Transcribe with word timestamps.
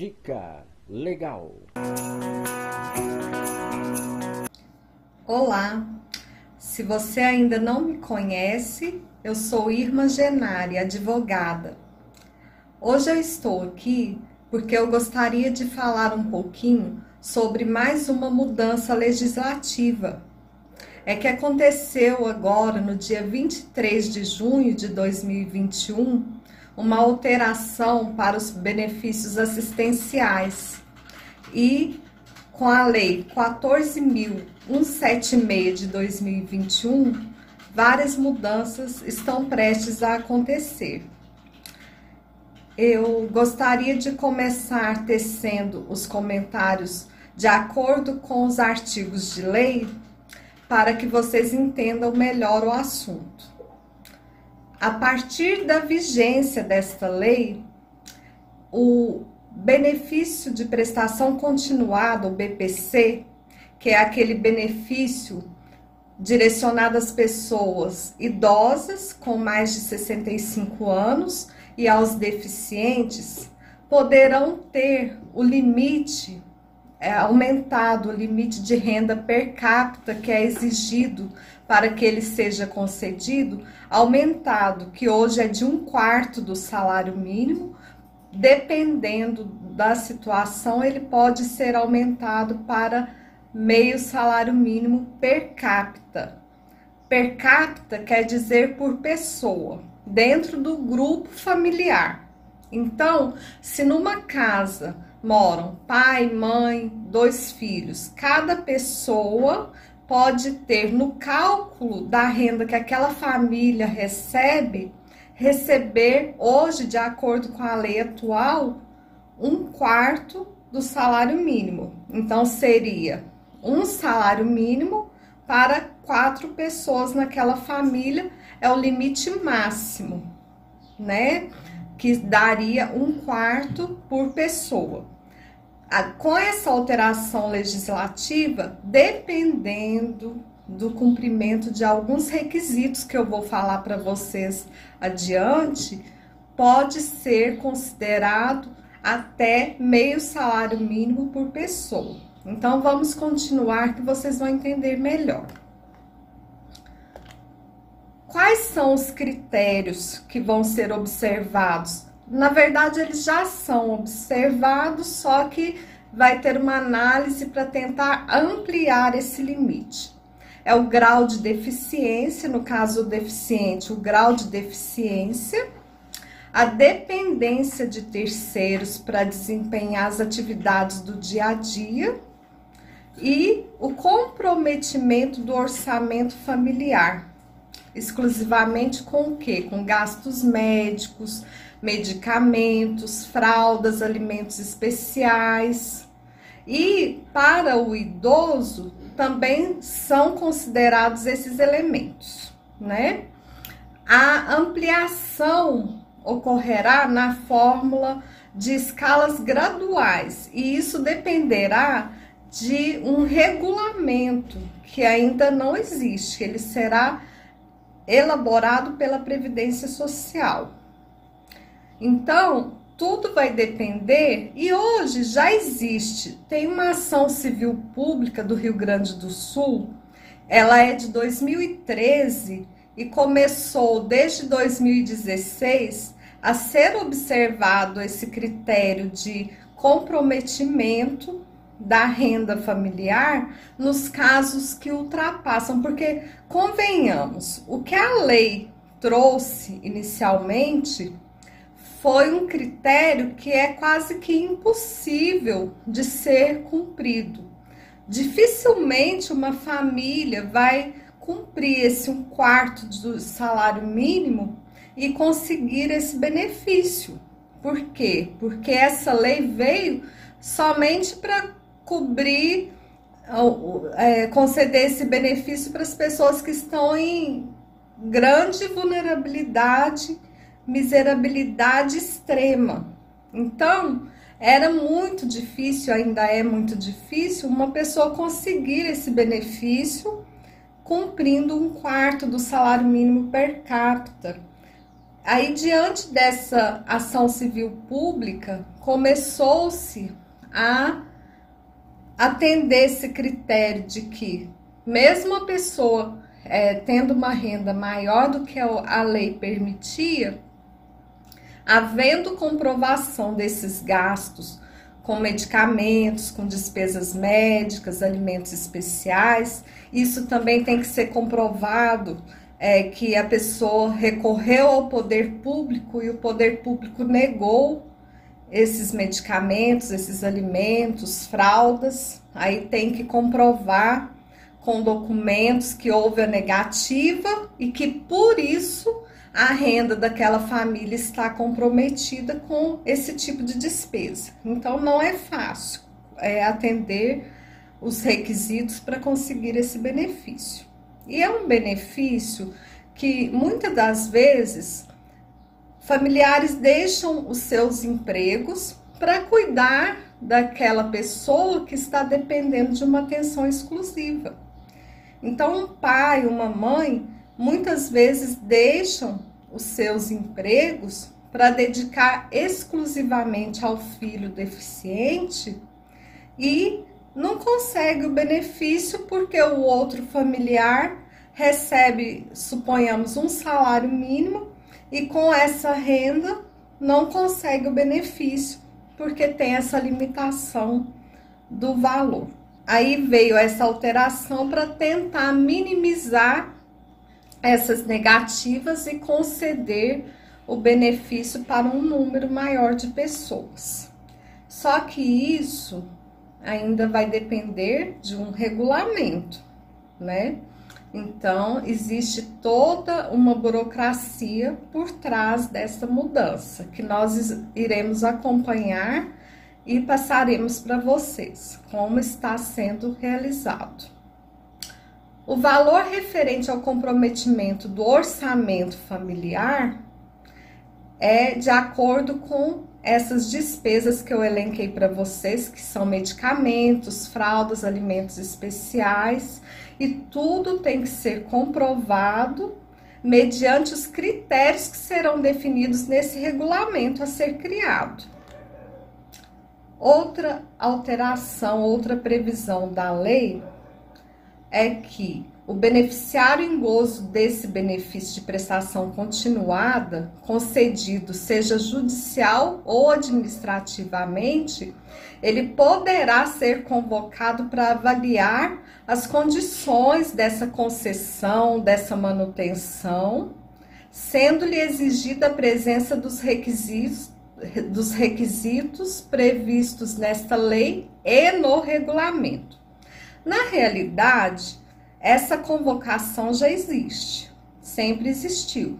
Dica 0.00 0.64
legal. 0.88 1.56
Olá. 5.26 5.86
Se 6.56 6.82
você 6.82 7.20
ainda 7.20 7.58
não 7.58 7.82
me 7.82 7.98
conhece, 7.98 9.02
eu 9.22 9.34
sou 9.34 9.70
Irma 9.70 10.08
Genari, 10.08 10.78
advogada. 10.78 11.76
Hoje 12.80 13.10
eu 13.10 13.16
estou 13.16 13.62
aqui 13.62 14.18
porque 14.50 14.74
eu 14.74 14.90
gostaria 14.90 15.50
de 15.50 15.66
falar 15.66 16.14
um 16.14 16.30
pouquinho 16.30 17.04
sobre 17.20 17.66
mais 17.66 18.08
uma 18.08 18.30
mudança 18.30 18.94
legislativa. 18.94 20.22
É 21.04 21.14
que 21.14 21.28
aconteceu 21.28 22.26
agora, 22.26 22.80
no 22.80 22.96
dia 22.96 23.22
23 23.22 24.10
de 24.10 24.24
junho 24.24 24.74
de 24.74 24.88
2021, 24.88 26.39
uma 26.76 26.96
alteração 26.96 28.14
para 28.14 28.36
os 28.36 28.50
benefícios 28.50 29.38
assistenciais. 29.38 30.82
E 31.52 32.00
com 32.52 32.68
a 32.68 32.86
Lei 32.86 33.26
14.176 33.34 35.74
de 35.74 35.86
2021, 35.86 37.30
várias 37.74 38.16
mudanças 38.16 39.02
estão 39.02 39.46
prestes 39.46 40.02
a 40.02 40.16
acontecer. 40.16 41.02
Eu 42.76 43.28
gostaria 43.30 43.96
de 43.96 44.12
começar 44.12 45.04
tecendo 45.04 45.86
os 45.88 46.06
comentários 46.06 47.06
de 47.36 47.46
acordo 47.46 48.16
com 48.16 48.46
os 48.46 48.58
artigos 48.58 49.34
de 49.34 49.42
lei 49.42 49.86
para 50.68 50.94
que 50.94 51.06
vocês 51.06 51.52
entendam 51.52 52.12
melhor 52.12 52.64
o 52.64 52.70
assunto. 52.70 53.50
A 54.80 54.92
partir 54.92 55.66
da 55.66 55.80
vigência 55.80 56.64
desta 56.64 57.06
lei, 57.06 57.62
o 58.72 59.24
benefício 59.50 60.54
de 60.54 60.64
prestação 60.64 61.36
continuada, 61.36 62.26
o 62.26 62.30
BPC, 62.30 63.26
que 63.78 63.90
é 63.90 63.98
aquele 63.98 64.34
benefício 64.34 65.44
direcionado 66.18 66.96
às 66.96 67.12
pessoas 67.12 68.14
idosas 68.18 69.12
com 69.12 69.36
mais 69.36 69.74
de 69.74 69.80
65 69.80 70.88
anos 70.88 71.48
e 71.76 71.86
aos 71.86 72.14
deficientes, 72.14 73.50
poderão 73.86 74.60
ter 74.72 75.18
o 75.34 75.42
limite 75.42 76.42
é, 77.00 77.12
aumentado, 77.12 78.10
o 78.10 78.12
limite 78.12 78.62
de 78.62 78.76
renda 78.76 79.16
per 79.16 79.54
capita 79.54 80.14
que 80.14 80.30
é 80.30 80.44
exigido 80.44 81.32
para 81.66 81.88
que 81.88 82.04
ele 82.04 82.20
seja 82.20 82.66
concedido, 82.66 83.64
aumentado, 83.88 84.90
que 84.90 85.08
hoje 85.08 85.40
é 85.40 85.48
de 85.48 85.64
um 85.64 85.84
quarto 85.84 86.42
do 86.42 86.54
salário 86.54 87.16
mínimo, 87.16 87.74
dependendo 88.32 89.44
da 89.44 89.94
situação, 89.94 90.84
ele 90.84 91.00
pode 91.00 91.44
ser 91.44 91.74
aumentado 91.74 92.56
para 92.66 93.08
meio 93.54 93.98
salário 93.98 94.52
mínimo 94.52 95.16
per 95.20 95.54
capita. 95.54 96.38
Per 97.08 97.36
capita 97.36 97.98
quer 98.00 98.24
dizer 98.24 98.76
por 98.76 98.98
pessoa, 98.98 99.82
dentro 100.04 100.60
do 100.60 100.76
grupo 100.76 101.28
familiar. 101.28 102.28
Então, 102.70 103.34
se 103.60 103.84
numa 103.84 104.22
casa 104.22 104.96
moram 105.22 105.76
pai, 105.86 106.32
mãe, 106.32 106.88
dois 106.88 107.52
filhos, 107.52 108.12
cada 108.16 108.56
pessoa 108.56 109.72
pode 110.06 110.52
ter 110.52 110.92
no 110.92 111.12
cálculo 111.12 112.02
da 112.02 112.26
renda 112.26 112.66
que 112.66 112.74
aquela 112.74 113.10
família 113.10 113.86
recebe, 113.86 114.92
receber 115.34 116.34
hoje, 116.38 116.86
de 116.86 116.96
acordo 116.96 117.50
com 117.50 117.62
a 117.62 117.76
lei 117.76 118.00
atual, 118.00 118.78
um 119.38 119.66
quarto 119.66 120.48
do 120.72 120.82
salário 120.82 121.38
mínimo. 121.38 121.94
Então, 122.12 122.44
seria 122.44 123.24
um 123.62 123.84
salário 123.84 124.44
mínimo 124.44 125.10
para 125.46 125.90
quatro 126.04 126.48
pessoas 126.48 127.14
naquela 127.14 127.56
família, 127.56 128.30
é 128.60 128.70
o 128.70 128.76
limite 128.76 129.30
máximo, 129.30 130.22
né? 130.98 131.48
Que 131.96 132.16
daria 132.16 132.90
um 132.94 133.12
quarto 133.12 133.98
por 134.08 134.30
pessoa. 134.30 135.04
Com 136.18 136.36
essa 136.36 136.70
alteração 136.70 137.50
legislativa, 137.50 138.78
dependendo 138.84 140.44
do 140.68 140.92
cumprimento 140.92 141.72
de 141.72 141.84
alguns 141.84 142.28
requisitos 142.28 143.02
que 143.02 143.16
eu 143.16 143.26
vou 143.26 143.42
falar 143.42 143.78
para 143.78 143.96
vocês 143.96 144.68
adiante, 145.00 146.04
pode 146.56 147.00
ser 147.00 147.56
considerado 147.56 148.68
até 149.02 149.74
meio 149.80 150.20
salário 150.20 150.78
mínimo 150.78 151.28
por 151.28 151.48
pessoa. 151.48 152.18
Então 152.46 152.80
vamos 152.80 153.14
continuar 153.14 153.94
que 153.94 154.02
vocês 154.02 154.38
vão 154.38 154.48
entender 154.48 154.96
melhor. 154.96 155.46
Quais 158.26 158.66
são 158.66 158.94
os 158.94 159.10
critérios 159.10 160.18
que 160.28 160.38
vão 160.38 160.62
ser 160.62 160.92
observados? 160.92 162.09
Na 162.30 162.48
verdade, 162.48 163.00
eles 163.00 163.24
já 163.24 163.44
são 163.44 163.90
observados, 163.90 165.08
só 165.08 165.48
que 165.48 165.80
vai 166.12 166.40
ter 166.40 166.56
uma 166.56 166.76
análise 166.76 167.46
para 167.46 167.66
tentar 167.66 168.26
ampliar 168.30 169.14
esse 169.14 169.42
limite. 169.42 170.14
É 170.64 170.74
o 170.74 170.84
grau 170.84 171.26
de 171.26 171.38
deficiência, 171.38 172.48
no 172.48 172.62
caso 172.62 173.02
do 173.02 173.10
deficiente, 173.10 173.92
o 173.92 173.96
grau 173.96 174.34
de 174.34 174.44
deficiência 174.44 175.68
a 176.52 176.64
dependência 176.64 177.86
de 177.86 178.02
terceiros 178.02 178.98
para 178.98 179.22
desempenhar 179.22 180.06
as 180.06 180.20
atividades 180.20 181.00
do 181.00 181.14
dia 181.14 181.46
a 181.46 181.54
dia 181.54 182.20
e 183.16 183.66
o 183.78 183.90
comprometimento 183.90 185.40
do 185.40 185.54
orçamento 185.54 186.34
familiar, 186.34 187.32
exclusivamente 187.94 189.02
com 189.04 189.28
o 189.28 189.36
quê? 189.36 189.62
Com 189.62 189.84
gastos 189.84 190.42
médicos, 190.42 191.44
medicamentos, 191.82 193.26
fraldas, 193.26 194.02
alimentos 194.02 194.58
especiais. 194.58 196.08
E 196.66 197.22
para 197.32 197.76
o 197.76 197.96
idoso 197.96 198.92
também 199.16 199.80
são 199.82 200.36
considerados 200.36 201.26
esses 201.26 201.58
elementos, 201.58 202.52
né? 202.80 203.24
A 204.06 204.56
ampliação 204.56 206.00
ocorrerá 206.24 207.08
na 207.08 207.34
fórmula 207.34 208.22
de 208.54 208.74
escalas 208.74 209.40
graduais 209.40 210.50
e 210.52 210.74
isso 210.76 210.98
dependerá 211.00 212.12
de 212.50 212.98
um 213.04 213.24
regulamento 213.24 214.58
que 214.82 215.04
ainda 215.04 215.50
não 215.50 215.76
existe, 215.76 216.42
ele 216.42 216.58
será 216.58 217.22
elaborado 218.06 218.92
pela 218.92 219.20
Previdência 219.20 219.86
Social. 219.86 220.79
Então, 222.00 222.78
tudo 222.96 223.34
vai 223.34 223.52
depender 223.52 224.52
e 224.54 224.72
hoje 224.72 225.22
já 225.24 225.52
existe. 225.52 226.38
Tem 226.48 226.66
uma 226.66 226.90
ação 226.90 227.28
civil 227.28 227.82
pública 227.94 228.42
do 228.42 228.54
Rio 228.54 228.74
Grande 228.74 229.14
do 229.14 229.30
Sul, 229.30 229.90
ela 230.48 230.78
é 230.78 230.94
de 230.94 231.08
2013 231.08 232.66
e 232.96 233.04
começou 233.04 234.02
desde 234.02 234.46
2016 234.46 236.14
a 236.42 236.54
ser 236.54 236.96
observado 236.96 238.00
esse 238.00 238.26
critério 238.28 239.08
de 239.08 239.50
comprometimento 239.76 241.42
da 241.78 242.04
renda 242.04 242.56
familiar 242.56 243.56
nos 243.78 244.08
casos 244.08 244.74
que 244.74 244.90
ultrapassam, 244.90 245.80
porque 245.80 246.24
convenhamos, 246.48 247.64
o 247.66 247.82
que 247.82 247.94
a 247.94 248.24
lei 248.24 248.70
trouxe 249.00 249.80
inicialmente 249.82 251.14
foi 252.00 252.32
um 252.32 252.46
critério 252.46 253.34
que 253.34 253.52
é 253.52 253.74
quase 253.74 254.18
que 254.18 254.34
impossível 254.34 255.74
de 255.86 256.02
ser 256.02 256.62
cumprido. 256.62 257.44
Dificilmente 258.08 259.32
uma 259.32 259.52
família 259.52 260.44
vai 260.44 260.94
cumprir 261.18 261.84
esse 261.84 262.10
um 262.10 262.24
quarto 262.24 262.86
do 262.86 263.20
salário 263.20 263.86
mínimo 263.86 264.58
e 264.96 265.12
conseguir 265.12 265.90
esse 265.90 266.16
benefício. 266.16 267.20
Por 267.62 267.78
quê? 267.90 268.30
Porque 268.40 268.70
essa 268.70 269.12
lei 269.12 269.46
veio 269.46 270.02
somente 270.40 271.16
para 271.16 271.54
cobrir, 271.84 272.72
é, 273.94 274.26
conceder 274.28 274.86
esse 274.86 275.04
benefício 275.04 275.70
para 275.70 275.82
as 275.82 275.94
pessoas 275.94 276.40
que 276.40 276.50
estão 276.50 276.96
em 276.96 277.50
grande 277.98 278.66
vulnerabilidade, 278.68 280.18
miserabilidade 280.70 281.98
extrema. 281.98 282.86
Então, 283.34 284.08
era 284.38 284.72
muito 284.72 285.26
difícil, 285.26 285.92
ainda 285.92 286.22
é 286.22 286.42
muito 286.42 286.76
difícil, 286.76 287.48
uma 287.48 287.72
pessoa 287.72 288.14
conseguir 288.14 288.86
esse 288.86 289.10
benefício 289.10 290.24
cumprindo 290.84 291.56
um 291.56 291.70
quarto 291.70 292.26
do 292.26 292.38
salário 292.38 292.86
mínimo 292.86 293.30
per 293.30 293.62
capita. 293.62 294.38
Aí, 295.24 295.52
diante 295.52 296.08
dessa 296.08 296.82
ação 296.86 297.28
civil 297.28 297.82
pública, 297.88 298.64
começou-se 298.80 300.12
a 300.52 301.02
atender 302.16 302.86
esse 302.86 303.10
critério 303.10 303.82
de 303.82 304.02
que, 304.02 304.48
mesmo 304.86 305.34
a 305.34 305.44
pessoa 305.44 306.22
é, 306.44 306.74
tendo 306.74 307.12
uma 307.12 307.30
renda 307.30 307.74
maior 307.74 308.30
do 308.30 308.44
que 308.44 308.58
a 308.58 309.02
lei 309.02 309.34
permitia, 309.34 310.40
havendo 311.70 312.32
comprovação 312.32 313.32
desses 313.32 313.80
gastos 313.80 314.60
com 315.04 315.20
medicamentos, 315.20 316.28
com 316.28 316.44
despesas 316.44 317.14
médicas, 317.14 318.02
alimentos 318.02 318.52
especiais, 318.52 319.64
isso 319.92 320.26
também 320.26 320.64
tem 320.64 320.80
que 320.80 320.86
ser 320.86 321.06
comprovado 321.06 322.20
é, 322.58 322.82
que 322.82 323.14
a 323.14 323.22
pessoa 323.22 323.92
recorreu 323.92 324.66
ao 324.66 324.88
poder 324.88 325.34
público 325.42 326.02
e 326.02 326.10
o 326.10 326.14
poder 326.14 326.60
público 326.60 327.04
negou 327.04 327.86
esses 328.50 328.92
medicamentos, 328.92 329.92
esses 329.92 330.24
alimentos, 330.24 331.28
fraldas, 331.28 332.20
aí 332.34 332.62
tem 332.62 332.90
que 332.90 333.04
comprovar 333.04 334.12
com 334.60 334.82
documentos 334.82 335.72
que 335.72 335.88
houve 335.88 336.20
a 336.20 336.26
negativa 336.26 337.48
e 337.60 337.70
que 337.70 337.86
por 337.86 338.40
isso 338.40 339.04
a 339.32 339.52
renda 339.52 339.94
daquela 339.94 340.40
família 340.40 340.94
está 340.94 341.30
comprometida 341.30 342.36
com 342.36 342.80
esse 342.84 343.14
tipo 343.14 343.42
de 343.42 343.56
despesa. 343.56 344.32
Então 344.44 344.80
não 344.80 345.00
é 345.00 345.14
fácil 345.14 345.82
é, 346.18 346.44
atender 346.44 347.32
os 347.80 348.02
requisitos 348.02 348.80
para 348.80 348.98
conseguir 348.98 349.56
esse 349.56 349.78
benefício. 349.78 350.66
E 351.06 351.22
é 351.22 351.30
um 351.30 351.46
benefício 351.46 352.54
que 352.94 353.30
muitas 353.30 353.74
das 353.74 354.08
vezes 354.08 354.86
familiares 355.80 356.54
deixam 356.54 357.28
os 357.28 357.38
seus 357.38 357.84
empregos 357.84 358.76
para 358.98 359.20
cuidar 359.22 359.96
daquela 360.20 360.84
pessoa 360.84 361.64
que 361.64 361.74
está 361.74 362.02
dependendo 362.02 362.74
de 362.74 362.84
uma 362.84 363.00
atenção 363.00 363.46
exclusiva. 363.46 364.36
Então, 365.22 365.64
um 365.64 365.68
pai, 365.68 366.26
uma 366.26 366.48
mãe, 366.48 367.08
muitas 367.40 367.88
vezes 367.88 368.36
deixam 368.36 369.18
os 369.50 369.62
seus 369.62 370.10
empregos 370.10 371.10
para 371.32 371.48
dedicar 371.48 372.28
exclusivamente 372.30 373.64
ao 373.64 373.78
filho 373.78 374.28
deficiente 374.28 375.58
e 376.38 376.84
não 377.14 377.38
consegue 377.38 378.04
o 378.04 378.12
benefício 378.12 379.06
porque 379.06 379.40
o 379.40 379.60
outro 379.60 380.02
familiar 380.02 380.98
recebe, 381.32 382.26
suponhamos, 382.34 383.16
um 383.16 383.26
salário 383.26 383.88
mínimo 383.88 384.48
e 384.92 385.06
com 385.06 385.32
essa 385.32 385.72
renda 385.72 386.42
não 386.78 387.06
consegue 387.06 387.68
o 387.68 387.72
benefício 387.72 388.60
porque 388.98 389.28
tem 389.28 389.54
essa 389.54 389.78
limitação 389.78 390.92
do 391.48 391.74
valor. 391.74 392.28
Aí 392.66 393.00
veio 393.00 393.34
essa 393.34 393.64
alteração 393.64 394.50
para 394.50 394.66
tentar 394.66 395.32
minimizar 395.32 396.59
essas 397.42 397.86
negativas 397.86 398.86
e 398.86 398.98
conceder 398.98 400.04
o 400.46 400.56
benefício 400.56 401.44
para 401.44 401.66
um 401.66 401.80
número 401.80 402.30
maior 402.30 402.74
de 402.74 402.88
pessoas. 402.88 403.90
Só 404.48 404.80
que 404.80 405.00
isso 405.00 405.84
ainda 406.42 406.88
vai 406.88 407.08
depender 407.08 407.98
de 408.02 408.16
um 408.16 408.30
regulamento, 408.30 409.40
né? 409.98 410.38
Então, 410.92 411.64
existe 411.64 412.22
toda 412.42 413.10
uma 413.10 413.34
burocracia 413.34 414.58
por 414.72 414.90
trás 414.90 415.46
dessa 415.46 415.86
mudança 415.86 416.64
que 416.64 416.82
nós 416.82 417.30
iremos 417.54 418.02
acompanhar 418.02 419.06
e 419.64 419.80
passaremos 419.80 420.58
para 420.58 420.78
vocês 420.78 421.60
como 421.70 422.00
está 422.00 422.36
sendo 422.36 422.96
realizado. 423.00 423.99
O 425.30 425.36
valor 425.36 425.84
referente 425.84 426.50
ao 426.50 426.58
comprometimento 426.60 427.68
do 427.68 427.86
orçamento 427.86 428.76
familiar 428.76 429.80
é 430.98 431.36
de 431.36 431.48
acordo 431.48 432.16
com 432.16 432.64
essas 432.82 433.30
despesas 433.30 434.02
que 434.02 434.12
eu 434.12 434.24
elenquei 434.24 434.68
para 434.68 434.88
vocês, 434.88 435.48
que 435.48 435.60
são 435.60 435.86
medicamentos, 435.86 437.06
fraldas, 437.06 437.62
alimentos 437.62 438.18
especiais, 438.18 439.40
e 439.78 439.90
tudo 440.10 440.58
tem 440.58 440.82
que 440.82 440.88
ser 440.88 441.22
comprovado 441.22 442.56
mediante 443.00 443.72
os 443.72 443.86
critérios 443.86 444.66
que 444.66 444.78
serão 444.78 445.20
definidos 445.20 445.86
nesse 445.86 446.18
regulamento 446.18 447.04
a 447.04 447.06
ser 447.06 447.34
criado. 447.34 448.02
Outra 449.78 450.42
alteração, 450.58 451.62
outra 451.62 451.96
previsão 451.96 452.72
da 452.72 452.90
lei 452.90 453.40
é 454.50 454.70
que 454.70 455.24
o 455.46 455.54
beneficiário 455.54 456.44
em 456.44 456.60
gozo 456.60 457.02
desse 457.08 457.46
benefício 457.48 458.14
de 458.14 458.20
prestação 458.20 458.92
continuada, 458.92 460.12
concedido 460.22 461.12
seja 461.12 461.58
judicial 461.58 462.62
ou 462.64 462.90
administrativamente, 462.90 464.72
ele 465.20 465.48
poderá 465.48 466.24
ser 466.26 466.62
convocado 466.62 467.46
para 467.46 467.72
avaliar 467.72 468.62
as 468.86 469.06
condições 469.08 470.12
dessa 470.12 470.46
concessão, 470.46 471.58
dessa 471.58 471.96
manutenção, 471.96 473.34
sendo-lhe 473.90 474.56
exigida 474.56 475.26
a 475.26 475.34
presença 475.34 475.96
dos 475.96 476.20
requisitos, 476.20 477.10
dos 477.70 477.90
requisitos 477.90 479.00
previstos 479.00 479.96
nesta 479.96 480.36
lei 480.36 480.88
e 481.04 481.32
no 481.32 481.58
regulamento. 481.58 482.59
Na 483.24 483.48
realidade, 483.50 484.58
essa 484.98 485.36
convocação 485.36 486.32
já 486.32 486.50
existe, 486.50 487.30
sempre 487.60 488.08
existiu. 488.08 488.78